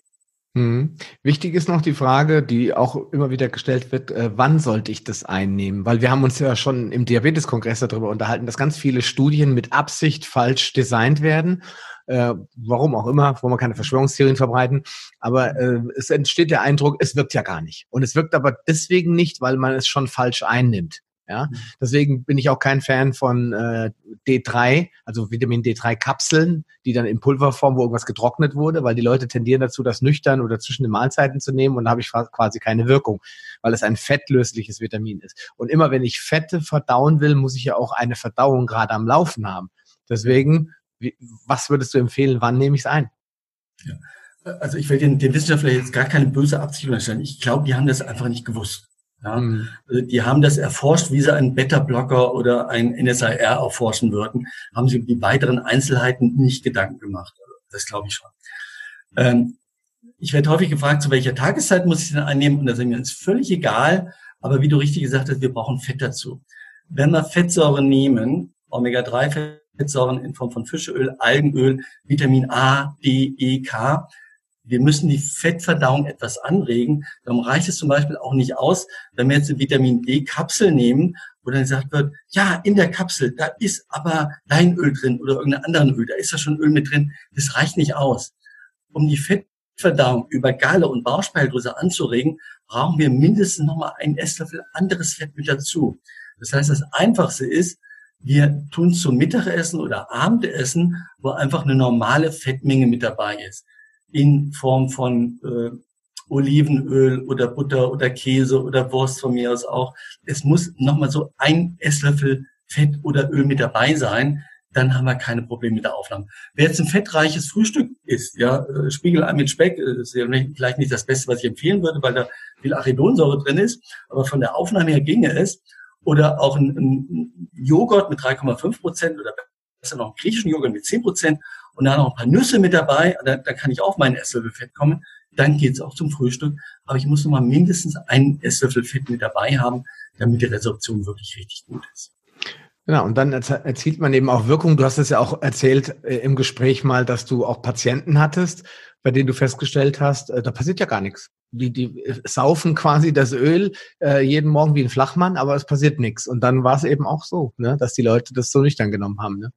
[0.54, 0.96] Mhm.
[1.22, 5.04] Wichtig ist noch die Frage, die auch immer wieder gestellt wird, äh, wann sollte ich
[5.04, 5.86] das einnehmen?
[5.86, 9.72] Weil wir haben uns ja schon im Diabeteskongress darüber unterhalten, dass ganz viele Studien mit
[9.72, 11.62] Absicht falsch designt werden.
[12.06, 14.82] Äh, warum auch immer, wo man keine Verschwörungstheorien verbreiten.
[15.20, 17.86] Aber äh, es entsteht der Eindruck, es wirkt ja gar nicht.
[17.90, 21.02] Und es wirkt aber deswegen nicht, weil man es schon falsch einnimmt.
[21.30, 21.56] Ja, mhm.
[21.80, 23.92] deswegen bin ich auch kein Fan von äh,
[24.26, 29.00] D3, also Vitamin D3 Kapseln, die dann in Pulverform, wo irgendwas getrocknet wurde, weil die
[29.00, 32.10] Leute tendieren dazu, das nüchtern oder zwischen den Mahlzeiten zu nehmen und da habe ich
[32.10, 33.22] quasi keine Wirkung,
[33.62, 35.52] weil es ein fettlösliches Vitamin ist.
[35.56, 39.06] Und immer wenn ich Fette verdauen will, muss ich ja auch eine Verdauung gerade am
[39.06, 39.70] Laufen haben.
[40.08, 41.16] Deswegen, wie,
[41.46, 43.08] was würdest du empfehlen, wann nehme ich es ein?
[43.84, 43.94] Ja.
[44.58, 47.20] Also ich will den, den Wissenschaftler jetzt gar keine böse Absicht unterstellen.
[47.20, 48.89] Ich glaube, die haben das einfach nicht gewusst.
[49.22, 49.68] Ja, mhm.
[49.86, 54.88] Also die haben das erforscht, wie sie einen Beta-Blocker oder ein NSAR erforschen würden, haben
[54.88, 57.34] sie die weiteren Einzelheiten nicht Gedanken gemacht.
[57.38, 58.30] Also das glaube ich schon.
[59.16, 59.56] Ähm,
[60.18, 62.60] ich werde häufig gefragt, zu welcher Tageszeit muss ich denn einnehmen?
[62.60, 64.14] Und da sagen wir, ist völlig egal.
[64.40, 66.42] Aber wie du richtig gesagt hast, wir brauchen Fett dazu.
[66.88, 74.08] Wenn wir Fettsäuren nehmen, Omega-3-Fettsäuren in Form von Fischöl, Algenöl, Vitamin A, D, E, K,
[74.70, 77.04] wir müssen die Fettverdauung etwas anregen.
[77.24, 81.16] Darum reicht es zum Beispiel auch nicht aus, wenn wir jetzt eine Vitamin D-Kapsel nehmen,
[81.42, 85.64] wo dann gesagt wird, ja, in der Kapsel, da ist aber Leinöl drin oder irgendein
[85.64, 87.12] anderen Öl, da ist ja schon Öl mit drin.
[87.34, 88.32] Das reicht nicht aus.
[88.92, 95.14] Um die Fettverdauung über Galle und Bauchspeicheldrüse anzuregen, brauchen wir mindestens nochmal einen Esslöffel anderes
[95.14, 96.00] Fett mit dazu.
[96.38, 97.80] Das heißt, das Einfachste ist,
[98.20, 103.64] wir tun zum Mittagessen oder Abendessen, wo einfach eine normale Fettmenge mit dabei ist
[104.12, 105.70] in Form von äh,
[106.28, 109.94] Olivenöl oder Butter oder Käse oder Wurst von mir aus auch.
[110.24, 115.16] Es muss nochmal so ein Esslöffel Fett oder Öl mit dabei sein, dann haben wir
[115.16, 116.26] keine Probleme mit der Aufnahme.
[116.54, 120.78] Wer jetzt ein fettreiches Frühstück isst, ja, äh, Spiegelei mit Speck, äh, ist ja vielleicht
[120.78, 122.28] nicht das Beste, was ich empfehlen würde, weil da
[122.62, 125.62] viel Arachidonsäure drin ist, aber von der Aufnahme her ginge es.
[126.02, 129.34] Oder auch ein, ein Joghurt mit 3,5 Prozent oder
[129.82, 131.40] besser noch einen griechischen Joghurt mit 10 Prozent
[131.74, 134.52] und dann noch ein paar Nüsse mit dabei, da, da kann ich auch meinen Esslöffel
[134.52, 136.58] Fett kommen, dann geht's auch zum Frühstück.
[136.84, 139.84] Aber ich muss noch mal mindestens einen Esslöffel Fett mit dabei haben,
[140.18, 142.12] damit die Resorption wirklich richtig gut ist.
[142.86, 144.76] Genau, und dann erzielt man eben auch Wirkung.
[144.76, 148.64] Du hast es ja auch erzählt äh, im Gespräch mal, dass du auch Patienten hattest,
[149.02, 151.30] bei denen du festgestellt hast, äh, da passiert ja gar nichts.
[151.52, 155.66] Die, die äh, saufen quasi das Öl äh, jeden Morgen wie ein Flachmann, aber es
[155.66, 156.26] passiert nichts.
[156.26, 158.90] Und dann war es eben auch so, ne, dass die Leute das so nicht dann
[158.90, 159.38] genommen haben.
[159.38, 159.50] Ne?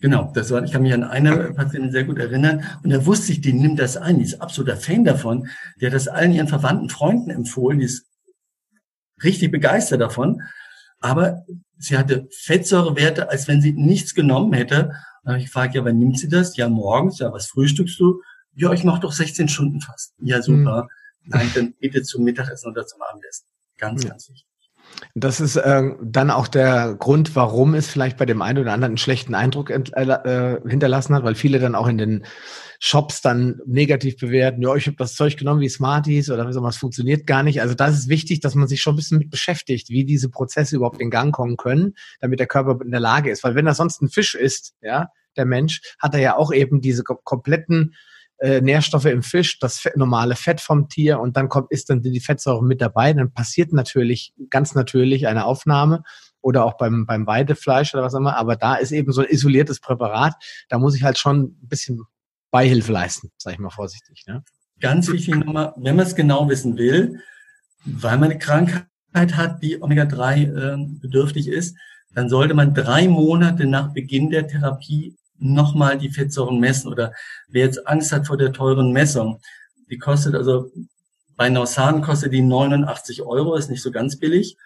[0.00, 3.32] Genau, das war, ich kann mich an eine Patientin sehr gut erinnern und da wusste
[3.32, 5.48] ich, die nimmt das ein, die ist absoluter Fan davon,
[5.80, 8.06] die hat das allen ihren Verwandten, Freunden empfohlen, die ist
[9.24, 10.42] richtig begeistert davon,
[11.00, 11.44] aber
[11.78, 14.92] sie hatte Fettsäurewerte, als wenn sie nichts genommen hätte.
[15.24, 16.56] Habe ich gefragt, ja, wann nimmt sie das?
[16.56, 17.18] Ja, morgens.
[17.18, 18.22] Ja, was frühstückst du?
[18.54, 20.14] Ja, ich mache doch 16 Stunden fast.
[20.18, 20.84] Ja, super.
[20.84, 21.30] Mhm.
[21.30, 23.46] Nein, dann bitte zum Mittagessen oder zum Abendessen.
[23.76, 24.10] Ganz, ja.
[24.10, 24.46] ganz wichtig.
[25.14, 28.92] Das ist äh, dann auch der Grund, warum es vielleicht bei dem einen oder anderen
[28.92, 32.24] einen schlechten Eindruck äh, äh, hinterlassen hat, weil viele dann auch in den
[32.80, 36.76] Shops dann negativ bewerten, ja, ich habe das Zeug genommen wie Smarties oder so, was
[36.76, 37.60] funktioniert gar nicht.
[37.60, 40.76] Also das ist wichtig, dass man sich schon ein bisschen mit beschäftigt, wie diese Prozesse
[40.76, 43.42] überhaupt in Gang kommen können, damit der Körper in der Lage ist.
[43.42, 46.80] Weil wenn er sonst ein Fisch ist, ja, der Mensch, hat er ja auch eben
[46.80, 47.94] diese kompletten
[48.38, 52.02] äh, Nährstoffe im Fisch, das Fett, normale Fett vom Tier und dann kommt, ist dann
[52.02, 56.02] die Fettsäure mit dabei, dann passiert natürlich ganz natürlich eine Aufnahme
[56.40, 59.28] oder auch beim, beim Weidefleisch oder was auch immer, aber da ist eben so ein
[59.28, 60.34] isoliertes Präparat,
[60.68, 62.04] da muss ich halt schon ein bisschen
[62.50, 64.24] Beihilfe leisten, sage ich mal vorsichtig.
[64.26, 64.42] Ne?
[64.80, 67.20] Ganz wichtig nochmal, wenn man es genau wissen will,
[67.84, 71.76] weil man eine Krankheit hat, die Omega-3 äh, bedürftig ist,
[72.14, 76.90] dann sollte man drei Monate nach Beginn der Therapie nochmal die Fettsäuren messen.
[76.90, 77.12] Oder
[77.48, 79.40] wer jetzt Angst hat vor der teuren Messung,
[79.90, 80.70] die kostet also
[81.36, 84.56] bei Nausan kostet die 89 Euro, ist nicht so ganz billig.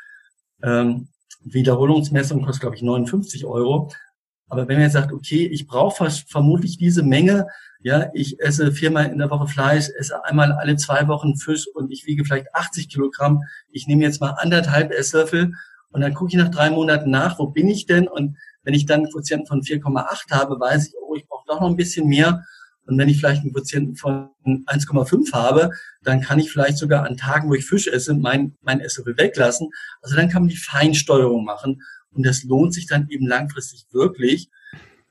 [0.62, 1.08] Ähm,
[1.44, 3.92] Wiederholungsmessung kostet, glaube ich, 59 Euro.
[4.48, 7.46] Aber wenn man jetzt sagt, okay, ich brauche vermutlich diese Menge,
[7.80, 11.90] ja, ich esse viermal in der Woche Fleisch, esse einmal alle zwei Wochen Fisch und
[11.90, 13.42] ich wiege vielleicht 80 Kilogramm.
[13.70, 15.54] Ich nehme jetzt mal anderthalb Esslöffel
[15.90, 18.08] und dann gucke ich nach drei Monaten nach, wo bin ich denn?
[18.08, 21.60] Und wenn ich dann einen Quotienten von 4,8 habe, weiß ich, oh, ich brauche doch
[21.60, 22.44] noch ein bisschen mehr.
[22.86, 25.70] Und wenn ich vielleicht einen Quotienten von 1,5 habe,
[26.02, 29.70] dann kann ich vielleicht sogar an Tagen, wo ich Fisch esse, mein, mein Esslöffel weglassen.
[30.00, 31.82] Also dann kann man die Feinsteuerung machen.
[32.10, 34.48] Und das lohnt sich dann eben langfristig wirklich.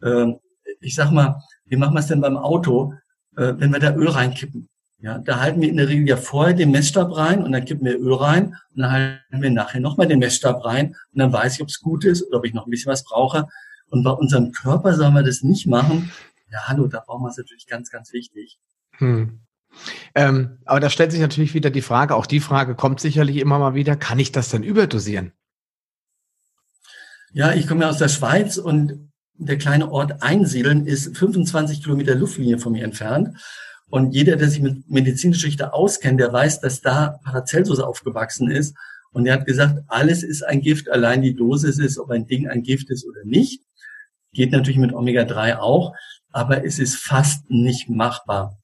[0.03, 0.37] Ähm,
[0.79, 2.93] ich sag mal, wie machen wir es denn beim Auto,
[3.37, 4.67] äh, wenn wir da Öl reinkippen?
[5.01, 7.85] Ja, da halten wir in der Regel ja vorher den Messstab rein und dann kippen
[7.85, 11.55] wir Öl rein und dann halten wir nachher nochmal den Messstab rein und dann weiß
[11.55, 13.47] ich, ob es gut ist oder ob ich noch ein bisschen was brauche.
[13.89, 16.11] Und bei unserem Körper sollen wir das nicht machen.
[16.51, 18.59] Ja, hallo, da brauchen wir es natürlich ganz, ganz wichtig.
[18.97, 19.39] Hm.
[20.13, 23.57] Ähm, aber da stellt sich natürlich wieder die Frage, auch die Frage kommt sicherlich immer
[23.57, 25.31] mal wieder, kann ich das denn überdosieren?
[27.33, 32.13] Ja, ich komme ja aus der Schweiz und der kleine Ort Einsiedeln ist 25 Kilometer
[32.13, 33.37] Luftlinie von mir entfernt.
[33.91, 38.73] Und jeder, der sich mit Medizingeschichte auskennt, der weiß, dass da Paracelsus aufgewachsen ist.
[39.11, 42.47] Und er hat gesagt, alles ist ein Gift, allein die Dosis ist, ob ein Ding
[42.47, 43.61] ein Gift ist oder nicht.
[44.31, 45.93] Geht natürlich mit Omega-3 auch,
[46.31, 48.57] aber es ist fast nicht machbar.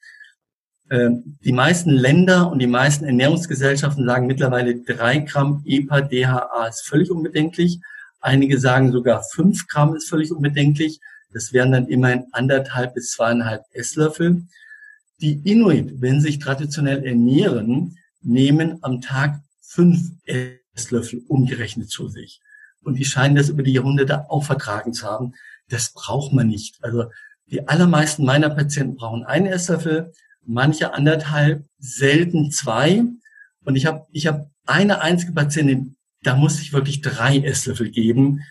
[0.90, 7.12] Ähm, die meisten Länder und die meisten Ernährungsgesellschaften sagen mittlerweile drei Gramm EPA-DHA ist völlig
[7.12, 7.82] unbedenklich.
[8.22, 11.02] Einige sagen sogar fünf Gramm ist völlig unbedenklich.
[11.34, 14.44] Das wären dann immerhin anderthalb bis zweieinhalb Esslöffel.
[15.20, 22.42] Die Inuit, wenn sie sich traditionell ernähren, nehmen am Tag fünf Esslöffel umgerechnet zu sich.
[22.82, 25.34] Und die scheinen das über die Jahrhunderte auch vertragen zu haben.
[25.70, 26.78] Das braucht man nicht.
[26.84, 27.06] Also
[27.48, 30.12] die allermeisten meiner Patienten brauchen einen Esslöffel,
[30.46, 33.04] manche anderthalb, selten zwei.
[33.64, 38.42] Und ich habe ich hab eine einzige Patientin, da muss ich wirklich drei Esslöffel geben.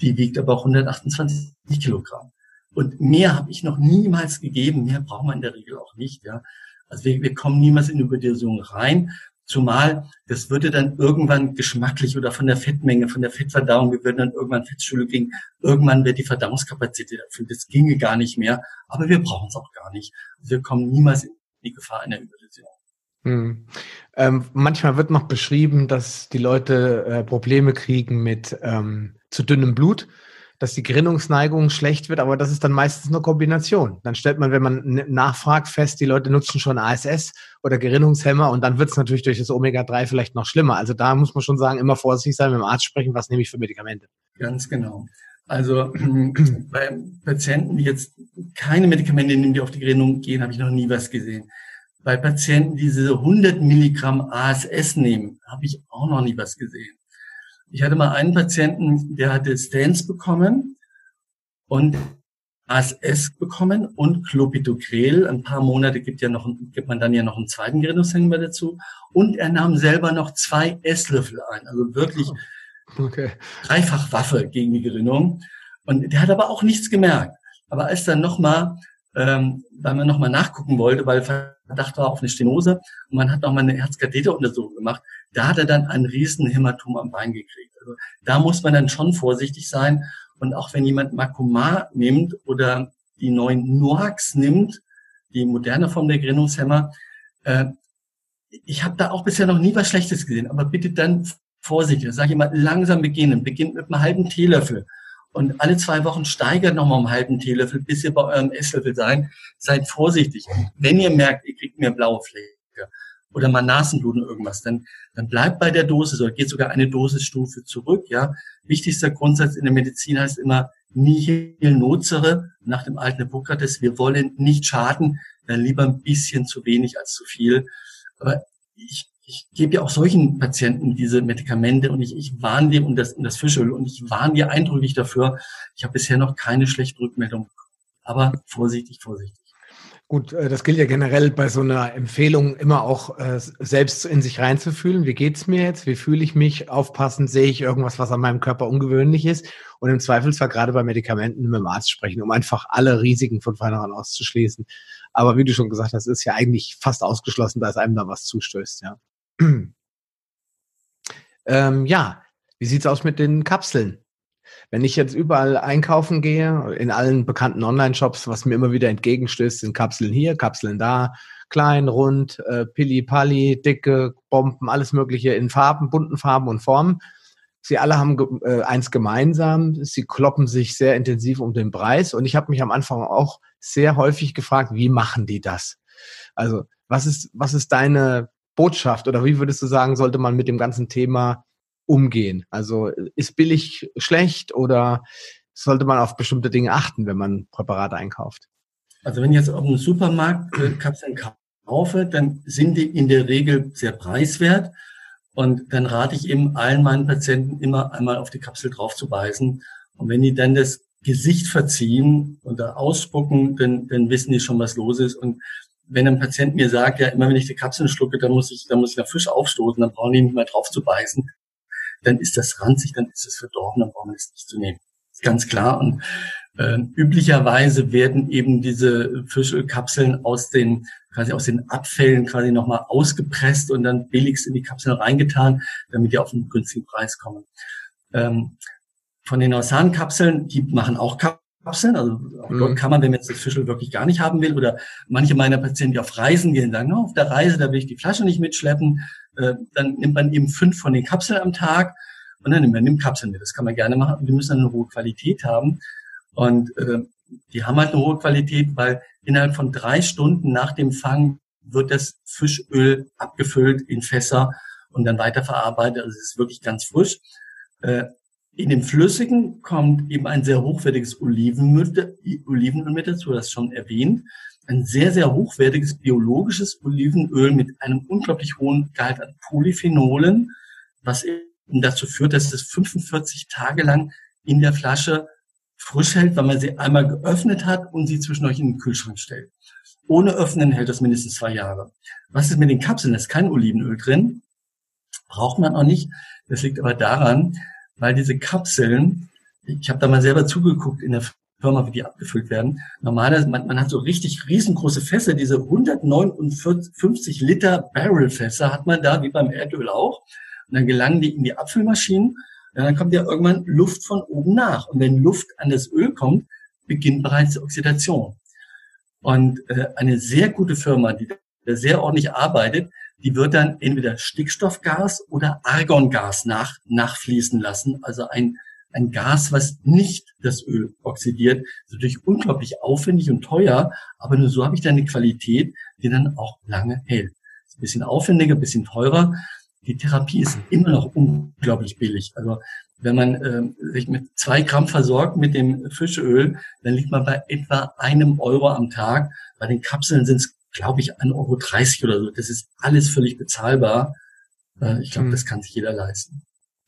[0.00, 2.32] Die wiegt aber auch 128 Kilogramm.
[2.74, 4.84] Und mehr habe ich noch niemals gegeben.
[4.84, 6.24] Mehr braucht man in der Regel auch nicht.
[6.24, 6.42] Ja.
[6.88, 9.10] Also wir, wir kommen niemals in Überdosierung rein.
[9.44, 14.18] Zumal das würde dann irgendwann geschmacklich oder von der Fettmenge, von der Fettverdauung, wir würden
[14.18, 15.30] dann irgendwann Fettschule kriegen.
[15.60, 17.50] Irgendwann wird die Verdauungskapazität erfüllt.
[17.50, 18.62] Das ginge gar nicht mehr.
[18.88, 20.14] Aber wir brauchen es auch gar nicht.
[20.38, 21.32] Also wir kommen niemals in
[21.64, 22.70] die Gefahr einer Überdosierung.
[23.24, 23.66] Hm.
[24.16, 29.74] Ähm, manchmal wird noch beschrieben, dass die Leute äh, Probleme kriegen mit ähm, zu dünnem
[29.74, 30.08] Blut
[30.62, 33.98] dass die Gerinnungsneigung schlecht wird, aber das ist dann meistens eine Kombination.
[34.04, 37.32] Dann stellt man, wenn man nachfragt, fest, die Leute nutzen schon ASS
[37.64, 40.76] oder Gerinnungshemmer und dann wird es natürlich durch das Omega-3 vielleicht noch schlimmer.
[40.76, 43.42] Also da muss man schon sagen, immer vorsichtig sein, mit dem Arzt sprechen, was nehme
[43.42, 44.06] ich für Medikamente.
[44.38, 45.06] Ganz genau.
[45.48, 45.92] Also
[46.70, 48.12] bei Patienten, die jetzt
[48.54, 51.50] keine Medikamente nehmen, die auf die Gerinnung gehen, habe ich noch nie was gesehen.
[52.04, 56.94] Bei Patienten, die diese 100 Milligramm ASS nehmen, habe ich auch noch nie was gesehen.
[57.72, 60.76] Ich hatte mal einen Patienten, der hatte Stents bekommen
[61.66, 61.96] und
[62.66, 65.26] ASS bekommen und Clopidogrel.
[65.26, 68.78] Ein paar Monate gibt ja noch, gibt man dann ja noch einen zweiten Gerinnungshemmer dazu.
[69.12, 71.66] Und er nahm selber noch zwei Esslöffel ein.
[71.66, 72.30] Also wirklich
[72.98, 73.32] Okay.
[73.64, 75.42] Dreifach Waffe gegen die Gerinnung.
[75.84, 77.36] Und der hat aber auch nichts gemerkt.
[77.68, 78.76] Aber als dann nochmal,
[79.14, 83.42] ähm, weil man nochmal nachgucken wollte, weil Verdacht war auf eine Stenose und man hat
[83.42, 85.02] nochmal eine Herzkatheteruntersuchung gemacht,
[85.32, 87.76] da hat er dann ein riesen Hämatom am Bein gekriegt.
[87.80, 87.94] Also
[88.24, 90.04] da muss man dann schon vorsichtig sein.
[90.38, 94.80] Und auch wenn jemand Makoma nimmt oder die neuen NOACs nimmt,
[95.30, 96.92] die moderne Form der Gerinnungshemmer,
[97.44, 97.66] äh,
[98.64, 101.26] ich habe da auch bisher noch nie was Schlechtes gesehen, aber bitte dann
[101.60, 103.42] vorsichtig, sage ich immer, langsam beginnen.
[103.42, 104.86] Beginnt mit einem halben Teelöffel
[105.32, 109.30] und alle zwei Wochen steigert nochmal um halben Teelöffel, bis ihr bei eurem Esslöffel sein.
[109.58, 110.44] Seid vorsichtig.
[110.76, 112.90] wenn ihr merkt, ihr kriegt mehr blaue Flecke
[113.32, 117.64] oder mal Nasenbluten irgendwas, dann, dann bleibt bei der Dosis oder geht sogar eine Dosisstufe
[117.64, 118.04] zurück.
[118.08, 123.96] Ja, Wichtigster Grundsatz in der Medizin heißt immer, nihil nocere, nach dem alten Hippokrates, wir
[123.98, 127.64] wollen nicht schaden, dann lieber ein bisschen zu wenig als zu viel.
[128.18, 128.42] Aber
[128.76, 132.96] ich ich gebe ja auch solchen Patienten diese Medikamente und ich, ich warne die und
[132.96, 135.38] das, und das Fischöl und ich warne die eindrücklich dafür.
[135.76, 137.48] Ich habe bisher noch keine schlechte Rückmeldung.
[138.04, 139.38] Aber vorsichtig, vorsichtig.
[140.08, 144.20] Gut, äh, das gilt ja generell bei so einer Empfehlung immer auch äh, selbst in
[144.20, 145.06] sich reinzufühlen.
[145.06, 145.86] Wie geht's mir jetzt?
[145.86, 146.68] Wie fühle ich mich?
[146.68, 149.46] Aufpassen, sehe ich irgendwas, was an meinem Körper ungewöhnlich ist?
[149.78, 153.56] Und im Zweifelsfall gerade bei Medikamenten mit dem Arzt sprechen, um einfach alle Risiken von
[153.56, 154.66] vornherein auszuschließen.
[155.12, 158.24] Aber wie du schon gesagt hast, ist ja eigentlich fast ausgeschlossen, dass einem da was
[158.24, 158.98] zustößt, ja.
[161.46, 162.22] Ähm, ja,
[162.58, 163.98] wie sieht's aus mit den Kapseln?
[164.70, 169.60] Wenn ich jetzt überall einkaufen gehe, in allen bekannten Online-Shops, was mir immer wieder entgegenstößt,
[169.60, 171.12] sind Kapseln hier, Kapseln da,
[171.48, 176.98] klein, rund, äh, pilli-palli, dicke Bomben, alles Mögliche in Farben, bunten Farben und Formen.
[177.60, 182.24] Sie alle haben äh, eins gemeinsam, sie kloppen sich sehr intensiv um den Preis und
[182.24, 185.78] ich habe mich am Anfang auch sehr häufig gefragt, wie machen die das?
[186.34, 190.48] Also was ist, was ist deine Botschaft oder wie würdest du sagen, sollte man mit
[190.48, 191.44] dem ganzen Thema
[191.86, 192.44] umgehen?
[192.50, 195.02] Also ist billig schlecht oder
[195.54, 198.48] sollte man auf bestimmte Dinge achten, wenn man Präparate einkauft?
[199.04, 201.18] Also wenn ich jetzt auf dem Supermarkt äh, Kapseln
[201.66, 204.72] kaufe, dann sind die in der Regel sehr preiswert.
[205.34, 209.08] Und dann rate ich eben allen meinen Patienten immer einmal auf die Kapsel drauf zu
[209.08, 209.62] beißen.
[209.96, 214.58] Und wenn die dann das Gesicht verziehen und da ausspucken, dann, dann wissen die schon,
[214.58, 215.16] was los ist.
[215.16, 215.42] Und
[215.88, 218.66] wenn ein Patient mir sagt, ja, immer wenn ich die Kapseln schlucke, dann muss ich,
[218.68, 221.28] dann muss ich nach Fisch aufstoßen, dann brauchen die nicht mehr drauf zu beißen,
[222.02, 224.78] dann ist das ranzig, dann ist es verdorben, dann brauchen wir es nicht zu nehmen.
[225.12, 225.78] Ist ganz klar.
[225.78, 226.02] Und
[226.58, 233.70] äh, üblicherweise werden eben diese Fischölkapseln aus den quasi aus den Abfällen quasi nochmal ausgepresst
[233.70, 237.44] und dann billigst in die Kapseln reingetan, damit die auf einen günstigen Preis kommen.
[238.14, 238.56] Ähm,
[239.24, 241.96] von den Nausan-Kapseln, die machen auch Kapseln Kapseln.
[241.96, 242.58] Also mhm.
[242.58, 245.34] dort kann man, wenn man jetzt das Fischl wirklich gar nicht haben will, oder manche
[245.34, 247.98] meiner Patienten, die auf Reisen gehen, sagen, no, auf der Reise, da will ich die
[247.98, 249.00] Flasche nicht mitschleppen,
[249.36, 251.94] äh, dann nimmt man eben fünf von den Kapseln am Tag
[252.44, 253.40] und dann nimmt man nimmt Kapseln mit.
[253.40, 254.26] Das kann man gerne machen.
[254.26, 255.80] Die müssen dann eine hohe Qualität haben.
[256.34, 257.00] Und äh,
[257.52, 261.90] die haben halt eine hohe Qualität, weil innerhalb von drei Stunden nach dem Fang wird
[261.90, 264.52] das Fischöl abgefüllt in Fässer
[264.90, 266.02] und dann weiterverarbeitet.
[266.02, 267.18] Also es ist wirklich ganz frisch.
[267.82, 268.04] Äh,
[268.54, 274.24] in dem Flüssigen kommt eben ein sehr hochwertiges Olivenöl, Olivenöl mit dazu, das schon erwähnt.
[274.66, 280.50] Ein sehr, sehr hochwertiges biologisches Olivenöl mit einem unglaublich hohen Gehalt an Polyphenolen,
[281.02, 284.12] was eben dazu führt, dass es 45 Tage lang
[284.44, 285.26] in der Flasche
[285.76, 289.18] frisch hält, weil man sie einmal geöffnet hat und sie zwischen euch in den Kühlschrank
[289.18, 289.50] stellt.
[290.08, 291.90] Ohne Öffnen hält das mindestens zwei Jahre.
[292.28, 293.14] Was ist mit den Kapseln?
[293.14, 294.42] Da ist kein Olivenöl drin.
[295.28, 296.10] Braucht man auch nicht.
[296.48, 297.56] Das liegt aber daran,
[298.02, 299.28] weil diese Kapseln,
[299.62, 301.22] ich habe da mal selber zugeguckt in der
[301.60, 302.80] Firma, wie die abgefüllt werden.
[303.00, 309.22] Normalerweise, man, man hat so richtig riesengroße Fässer, diese 159 Liter Barrelfässer hat man da,
[309.22, 310.22] wie beim Erdöl auch.
[310.66, 312.30] Und dann gelangen die in die Abfüllmaschinen.
[312.30, 312.36] Und
[312.74, 314.88] dann kommt ja irgendwann Luft von oben nach.
[314.88, 316.48] Und wenn Luft an das Öl kommt,
[316.88, 318.34] beginnt bereits die Oxidation.
[319.20, 322.90] Und äh, eine sehr gute Firma, die da sehr ordentlich arbeitet,
[323.22, 327.98] die wird dann entweder Stickstoffgas oder Argongas nach, nachfließen lassen.
[328.02, 328.56] Also ein,
[328.92, 331.60] ein Gas, was nicht das Öl oxidiert.
[331.60, 335.74] Das ist natürlich unglaublich aufwendig und teuer, aber nur so habe ich dann eine Qualität,
[335.98, 337.32] die dann auch lange hält.
[337.66, 339.34] Ist ein bisschen aufwendiger, ein bisschen teurer.
[339.82, 342.32] Die Therapie ist immer noch unglaublich billig.
[342.36, 342.58] Also
[342.98, 347.42] wenn man äh, sich mit zwei Gramm versorgt mit dem Fischöl, dann liegt man bei
[347.48, 349.30] etwa einem Euro am Tag.
[349.58, 352.30] Bei den Kapseln sind es glaube ich, 1,30 Euro oder so.
[352.30, 354.14] Das ist alles völlig bezahlbar.
[354.80, 355.32] Äh, ich glaube, mhm.
[355.32, 356.42] das kann sich jeder leisten.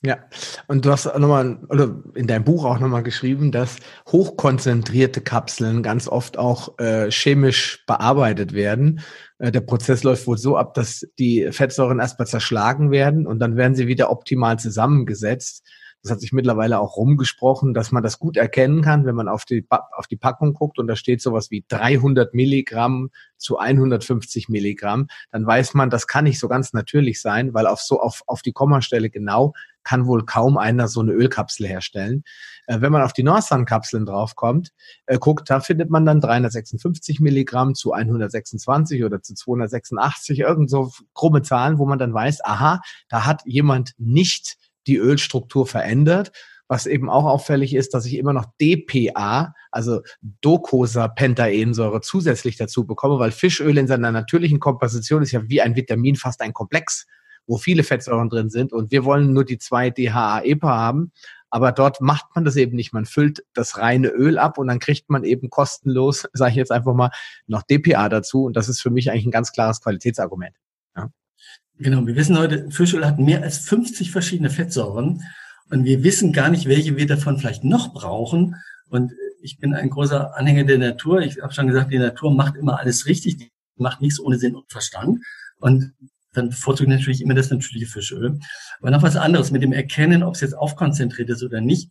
[0.05, 0.19] Ja,
[0.67, 3.79] und du hast nochmal, oder in deinem Buch auch nochmal geschrieben, dass
[4.09, 9.01] hochkonzentrierte Kapseln ganz oft auch äh, chemisch bearbeitet werden.
[9.39, 13.57] Äh, der Prozess läuft wohl so ab, dass die Fettsäuren erstmal zerschlagen werden und dann
[13.57, 15.67] werden sie wieder optimal zusammengesetzt.
[16.05, 19.47] Das hat sich mittlerweile auch rumgesprochen, dass man das gut erkennen kann, wenn man auf
[19.47, 25.07] die, auf die Packung guckt und da steht sowas wie 300 Milligramm zu 150 Milligramm.
[25.33, 28.43] Dann weiß man, das kann nicht so ganz natürlich sein, weil auf so auf, auf
[28.43, 32.25] die Kommastelle genau kann wohl kaum einer so eine Ölkapsel herstellen.
[32.67, 34.73] Äh, wenn man auf die Norsan-Kapseln draufkommt,
[35.07, 40.93] äh, guckt, da findet man dann 356 Milligramm zu 126 oder zu 286, irgend so
[41.15, 46.33] krumme Zahlen, wo man dann weiß, aha, da hat jemand nicht die Ölstruktur verändert.
[46.67, 50.01] Was eben auch auffällig ist, dass ich immer noch DPA, also
[50.41, 56.17] Docosapentaensäure, zusätzlich dazu bekomme, weil Fischöl in seiner natürlichen Komposition ist ja wie ein Vitamin
[56.17, 57.07] fast ein Komplex
[57.47, 61.13] wo viele Fettsäuren drin sind und wir wollen nur die zwei DHA-EPA haben.
[61.51, 62.93] Aber dort macht man das eben nicht.
[62.93, 66.73] Man füllt das reine Öl ab und dann kriegt man eben kostenlos, sage ich jetzt
[66.73, 67.11] einfach mal,
[67.47, 68.45] noch DPA dazu.
[68.45, 70.57] Und das ist für mich eigentlich ein ganz klares Qualitätsargument.
[71.79, 75.23] Genau, wir wissen heute, Fischöl hat mehr als 50 verschiedene Fettsäuren
[75.71, 78.55] und wir wissen gar nicht, welche wir davon vielleicht noch brauchen.
[78.91, 79.13] Und
[79.43, 81.21] ich bin ein großer Anhänger der Natur.
[81.23, 84.55] Ich habe schon gesagt, die Natur macht immer alles richtig, die macht nichts ohne Sinn
[84.55, 85.25] und Verstand.
[85.59, 85.93] Und
[86.33, 88.39] dann bevorzuge ich natürlich immer das natürliche Fischöl.
[88.79, 91.91] Aber noch was anderes mit dem Erkennen, ob es jetzt aufkonzentriert ist oder nicht.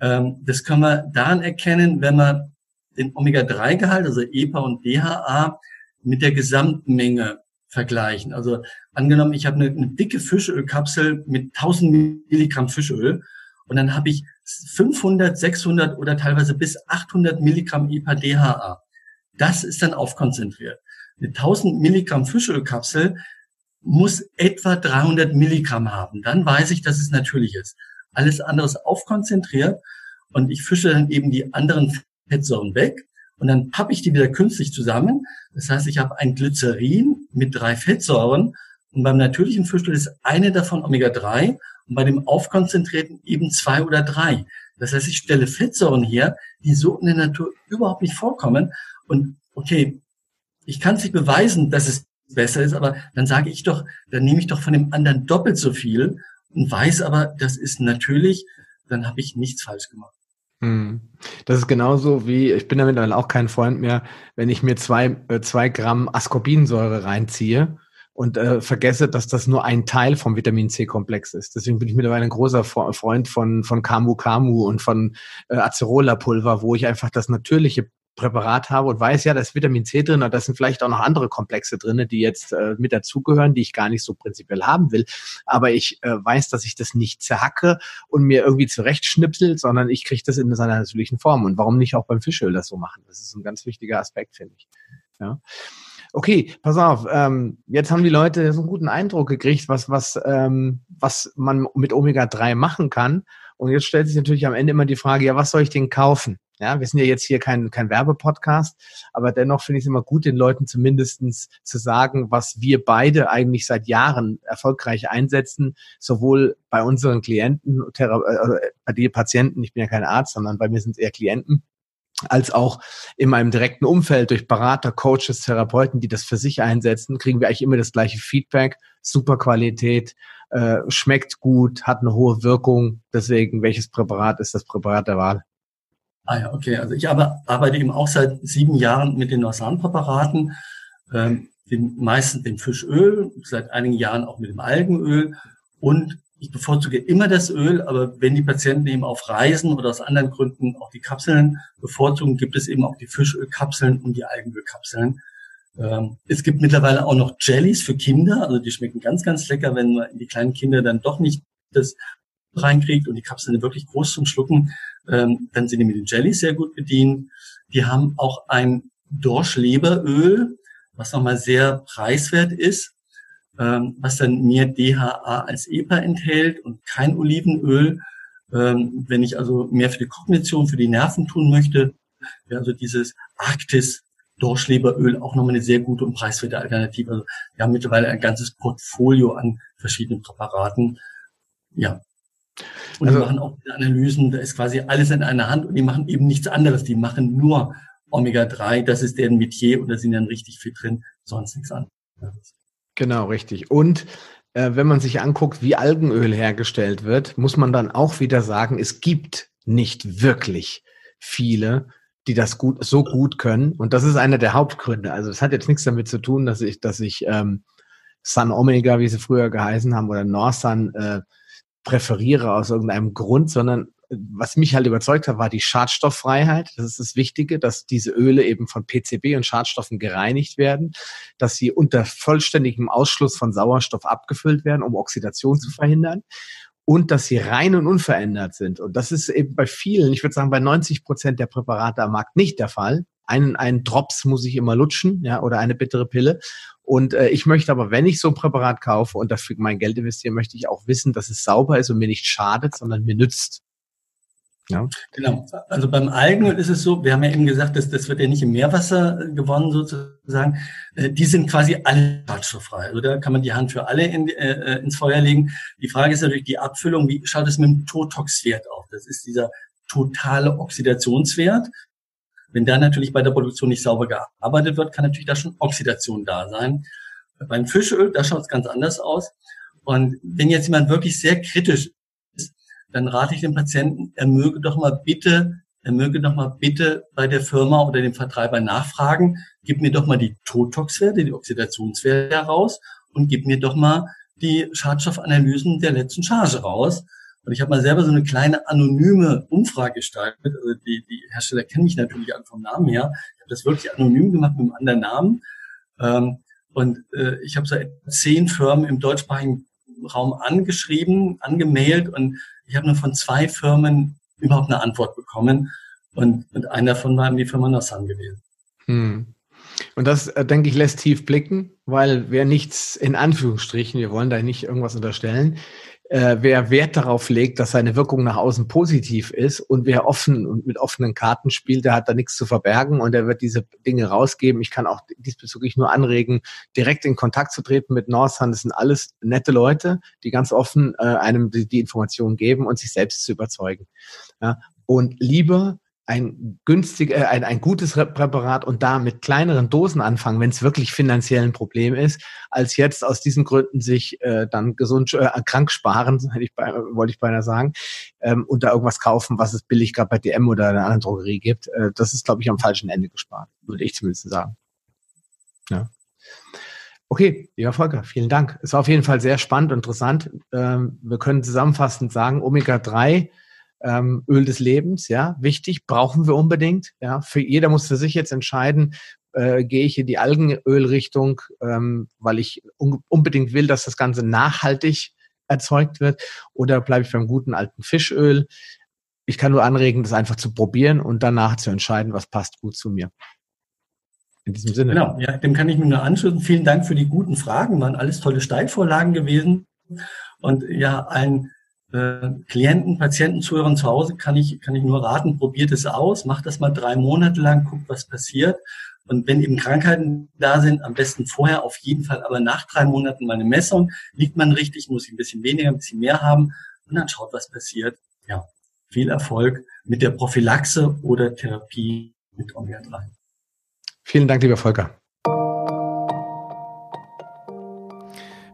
[0.00, 2.50] Ähm, das können wir dann erkennen, wenn wir
[2.96, 5.60] den Omega-3-Gehalt, also EPA und DHA,
[6.02, 8.32] mit der Gesamtmenge vergleichen.
[8.32, 8.62] Also
[8.98, 13.22] angenommen, ich habe eine, eine dicke Fischölkapsel mit 1000 Milligramm Fischöl
[13.66, 18.82] und dann habe ich 500, 600 oder teilweise bis 800 Milligramm EPA DHA.
[19.34, 20.80] Das ist dann aufkonzentriert.
[21.18, 23.16] Eine 1000 Milligramm Fischölkapsel
[23.82, 26.22] muss etwa 300 Milligramm haben.
[26.22, 27.76] Dann weiß ich, dass es natürlich ist.
[28.12, 29.80] Alles andere ist aufkonzentriert
[30.32, 31.96] und ich fische dann eben die anderen
[32.28, 33.06] Fettsäuren weg
[33.38, 35.24] und dann pappe ich die wieder künstlich zusammen.
[35.54, 38.54] Das heißt, ich habe ein Glycerin mit drei Fettsäuren
[38.98, 44.02] und beim natürlichen Fischöl ist eine davon Omega-3 und bei dem aufkonzentrierten eben zwei oder
[44.02, 44.44] drei.
[44.76, 48.72] Das heißt, ich stelle Fettsäuren her, die so in der Natur überhaupt nicht vorkommen.
[49.06, 50.02] Und okay,
[50.64, 54.24] ich kann es nicht beweisen, dass es besser ist, aber dann sage ich doch, dann
[54.24, 56.20] nehme ich doch von dem anderen doppelt so viel
[56.50, 58.46] und weiß aber, das ist natürlich,
[58.88, 60.12] dann habe ich nichts falsch gemacht.
[60.60, 61.02] Hm.
[61.44, 64.02] Das ist genauso wie, ich bin damit auch kein Freund mehr,
[64.34, 67.78] wenn ich mir zwei, äh, zwei Gramm Ascorbinsäure reinziehe
[68.18, 71.54] und äh, vergesse, dass das nur ein Teil vom Vitamin C-Komplex ist.
[71.54, 75.14] Deswegen bin ich mittlerweile ein großer Freund von, von Camu Camu und von
[75.48, 79.84] äh, Acerola-Pulver, wo ich einfach das natürliche Präparat habe und weiß, ja, da ist Vitamin
[79.84, 82.92] C drin und da sind vielleicht auch noch andere Komplexe drin, die jetzt äh, mit
[82.92, 85.04] dazugehören, die ich gar nicht so prinzipiell haben will.
[85.46, 90.04] Aber ich äh, weiß, dass ich das nicht zerhacke und mir irgendwie zurechtschnipsel, sondern ich
[90.04, 91.44] kriege das in seiner natürlichen Form.
[91.44, 93.04] Und warum nicht auch beim Fischöl das so machen?
[93.06, 94.66] Das ist ein ganz wichtiger Aspekt, finde ich.
[95.20, 95.40] Ja.
[96.12, 97.06] Okay, pass auf.
[97.10, 101.66] Ähm, jetzt haben die Leute so einen guten Eindruck gekriegt, was, was, ähm, was man
[101.74, 103.24] mit Omega-3 machen kann.
[103.56, 105.90] Und jetzt stellt sich natürlich am Ende immer die Frage, ja, was soll ich denn
[105.90, 106.38] kaufen?
[106.60, 108.76] Ja, wir sind ja jetzt hier kein, kein Werbepodcast,
[109.12, 113.30] aber dennoch finde ich es immer gut, den Leuten zumindestens zu sagen, was wir beide
[113.30, 119.72] eigentlich seit Jahren erfolgreich einsetzen, sowohl bei unseren Klienten, Thera äh, bei den Patienten, ich
[119.72, 121.62] bin ja kein Arzt, sondern bei mir sind es eher Klienten,
[122.28, 122.80] als auch
[123.16, 127.48] in meinem direkten Umfeld durch Berater, Coaches, Therapeuten, die das für sich einsetzen, kriegen wir
[127.48, 130.14] eigentlich immer das gleiche Feedback, super Qualität,
[130.50, 133.02] äh, schmeckt gut, hat eine hohe Wirkung.
[133.12, 135.44] Deswegen, welches Präparat ist das Präparat der Wahl?
[136.24, 136.76] Ah ja, okay.
[136.76, 140.52] Also ich arbeite eben auch seit sieben Jahren mit den Norsan-Präparaten,
[141.14, 145.36] ähm, den meisten dem Fischöl, seit einigen Jahren auch mit dem Algenöl
[145.80, 150.00] und ich bevorzuge immer das Öl, aber wenn die Patienten eben auf Reisen oder aus
[150.00, 155.20] anderen Gründen auch die Kapseln bevorzugen, gibt es eben auch die Fischölkapseln und die Algenölkapseln.
[155.78, 159.74] Ähm, es gibt mittlerweile auch noch Jellies für Kinder, also die schmecken ganz, ganz lecker,
[159.74, 161.94] wenn man die kleinen Kinder dann doch nicht das
[162.54, 164.72] reinkriegt und die Kapseln wirklich groß zum Schlucken,
[165.08, 167.30] ähm, dann sind die mit den Jellies sehr gut bedient.
[167.72, 170.56] Die haben auch ein Dorschleberöl,
[170.92, 172.94] was nochmal sehr preiswert ist,
[173.58, 178.00] ähm, was dann mehr DHA als EPA enthält und kein Olivenöl.
[178.52, 181.94] Ähm, wenn ich also mehr für die Kognition, für die Nerven tun möchte,
[182.46, 184.04] wäre also dieses Arktis
[184.38, 187.10] Dorschleberöl auch nochmal eine sehr gute und preiswerte Alternative.
[187.10, 190.98] Also wir haben mittlerweile ein ganzes Portfolio an verschiedenen Präparaten.
[191.74, 192.00] Ja,
[192.98, 195.82] und also, die machen auch Analysen, da ist quasi alles in einer Hand und die
[195.82, 196.84] machen eben nichts anderes.
[196.84, 197.74] Die machen nur
[198.10, 202.54] Omega-3, das ist deren Metier und da sind dann richtig fit drin, sonst nichts anderes.
[202.98, 203.70] Genau, richtig.
[203.70, 204.06] Und
[204.54, 208.80] äh, wenn man sich anguckt, wie Algenöl hergestellt wird, muss man dann auch wieder sagen,
[208.80, 210.82] es gibt nicht wirklich
[211.20, 211.86] viele,
[212.26, 213.70] die das gut, so gut können.
[213.74, 215.12] Und das ist einer der Hauptgründe.
[215.12, 217.62] Also es hat jetzt nichts damit zu tun, dass ich, dass ich ähm,
[218.24, 221.20] Sun Omega, wie sie früher geheißen haben, oder Norsun äh,
[221.84, 226.70] präferiere aus irgendeinem Grund, sondern was mich halt überzeugt hat, war die Schadstofffreiheit.
[226.76, 230.92] Das ist das Wichtige, dass diese Öle eben von PCB und Schadstoffen gereinigt werden,
[231.36, 236.22] dass sie unter vollständigem Ausschluss von Sauerstoff abgefüllt werden, um Oxidation zu verhindern
[236.88, 238.80] und dass sie rein und unverändert sind.
[238.80, 242.12] Und das ist eben bei vielen, ich würde sagen bei 90 Prozent der Präparate am
[242.12, 243.04] Markt nicht der Fall.
[243.26, 246.40] Einen, einen Drops muss ich immer lutschen, ja, oder eine bittere Pille.
[246.80, 249.98] Und äh, ich möchte aber, wenn ich so ein Präparat kaufe und dafür mein Geld
[249.98, 253.14] investiere, möchte ich auch wissen, dass es sauber ist und mir nicht schadet, sondern mir
[253.14, 253.60] nützt.
[254.70, 254.86] Ja.
[255.12, 255.46] Genau.
[255.68, 258.28] Also beim Algenöl ist es so, wir haben ja eben gesagt, dass das wird ja
[258.28, 260.58] nicht im Meerwasser gewonnen sozusagen.
[260.94, 262.88] Äh, die sind quasi alle schadstofffrei.
[262.88, 265.50] Also da kann man die Hand für alle in, äh, äh, ins Feuer legen.
[265.80, 267.08] Die Frage ist natürlich die Abfüllung.
[267.08, 268.86] Wie schaut es mit dem Totox-Wert aus?
[268.90, 269.50] Das ist dieser
[269.88, 271.68] totale Oxidationswert.
[272.50, 276.24] Wenn da natürlich bei der Produktion nicht sauber gearbeitet wird, kann natürlich da schon Oxidation
[276.24, 276.84] da sein.
[277.46, 279.30] Beim Fischöl, da schaut es ganz anders aus.
[279.84, 281.90] Und wenn jetzt jemand wirklich sehr kritisch
[282.90, 287.04] dann rate ich dem Patienten, er möge doch mal bitte, er möge doch mal bitte
[287.14, 292.34] bei der Firma oder dem Vertreiber nachfragen, gib mir doch mal die Totox-Werte, die Oxidationswerte
[292.34, 292.80] heraus
[293.12, 297.04] und gib mir doch mal die Schadstoffanalysen der letzten Charge raus.
[297.44, 300.38] Und ich habe mal selber so eine kleine anonyme Umfrage gestaltet.
[300.44, 303.10] Also die, die Hersteller kennen mich natürlich alle vom Namen her.
[303.36, 305.42] Ich habe das wirklich anonym gemacht mit einem anderen Namen.
[306.00, 306.38] Ähm,
[306.74, 307.76] und äh, ich habe so
[308.08, 309.66] zehn Firmen im deutschsprachigen
[310.14, 315.70] Raum angeschrieben, angemailt und ich habe nur von zwei Firmen überhaupt eine Antwort bekommen
[316.14, 318.42] und, und einer davon war die Firma Nassan gewesen.
[318.86, 319.34] Hm.
[319.94, 324.30] Und das, äh, denke ich, lässt tief blicken, weil wer nichts in Anführungsstrichen, wir wollen
[324.30, 325.58] da nicht irgendwas unterstellen,
[326.10, 330.46] äh, wer Wert darauf legt, dass seine Wirkung nach außen positiv ist und wer offen
[330.46, 333.66] und mit offenen Karten spielt, der hat da nichts zu verbergen und der wird diese
[333.86, 334.62] Dinge rausgeben.
[334.62, 336.40] Ich kann auch diesbezüglich nur anregen,
[336.76, 338.50] direkt in Kontakt zu treten mit Northern.
[338.50, 342.78] Das sind alles nette Leute, die ganz offen äh, einem die, die Informationen geben und
[342.78, 343.86] sich selbst zu überzeugen.
[344.40, 345.78] Ja, und lieber
[346.08, 350.62] ein günstig, äh, ein, ein gutes Präparat und da mit kleineren Dosen anfangen, wenn es
[350.62, 355.28] wirklich finanziell ein Problem ist, als jetzt aus diesen Gründen sich äh, dann gesund äh,
[355.44, 357.74] krank sparen, ich bei, wollte ich beinahe sagen,
[358.20, 361.40] ähm, und da irgendwas kaufen, was es billig gerade bei DM oder einer anderen Drogerie
[361.40, 361.68] gibt.
[361.68, 364.56] Äh, das ist, glaube ich, am falschen Ende gespart, würde ich zumindest sagen.
[365.68, 365.90] Ja.
[367.10, 368.58] Okay, lieber Volker, vielen Dank.
[368.62, 370.30] Es war auf jeden Fall sehr spannend und interessant.
[370.54, 373.28] Ähm, wir können zusammenfassend sagen, Omega-3
[373.82, 376.92] ähm, Öl des Lebens, ja, wichtig, brauchen wir unbedingt.
[377.00, 378.94] Ja, für jeder muss für sich jetzt entscheiden,
[379.32, 384.26] äh, gehe ich in die Algenölrichtung, ähm, weil ich un unbedingt will, dass das Ganze
[384.26, 385.10] nachhaltig
[385.48, 386.22] erzeugt wird,
[386.52, 388.46] oder bleibe ich beim guten alten Fischöl.
[389.26, 392.76] Ich kann nur anregen, das einfach zu probieren und danach zu entscheiden, was passt gut
[392.76, 393.10] zu mir.
[394.44, 394.94] In diesem Sinne.
[394.94, 396.40] Genau, ja, dem kann ich mir nur anschließen.
[396.40, 399.66] Vielen Dank für die guten Fragen, waren alles tolle Steilvorlagen gewesen.
[400.40, 401.50] Und ja, ein
[401.92, 406.24] äh, Klienten, Patienten, Zuhörern zu Hause kann ich, kann ich nur raten, probiert es aus,
[406.24, 408.58] macht das mal drei Monate lang, guckt, was passiert.
[409.06, 412.84] Und wenn eben Krankheiten da sind, am besten vorher auf jeden Fall, aber nach drei
[412.84, 416.20] Monaten mal eine Messung, liegt man richtig, muss ich ein bisschen weniger, ein bisschen mehr
[416.20, 416.52] haben
[416.88, 417.98] und dann schaut, was passiert.
[418.26, 418.44] Ja,
[418.90, 423.00] viel Erfolg mit der Prophylaxe oder Therapie mit Omega-3.
[424.04, 424.98] Vielen Dank, lieber Volker.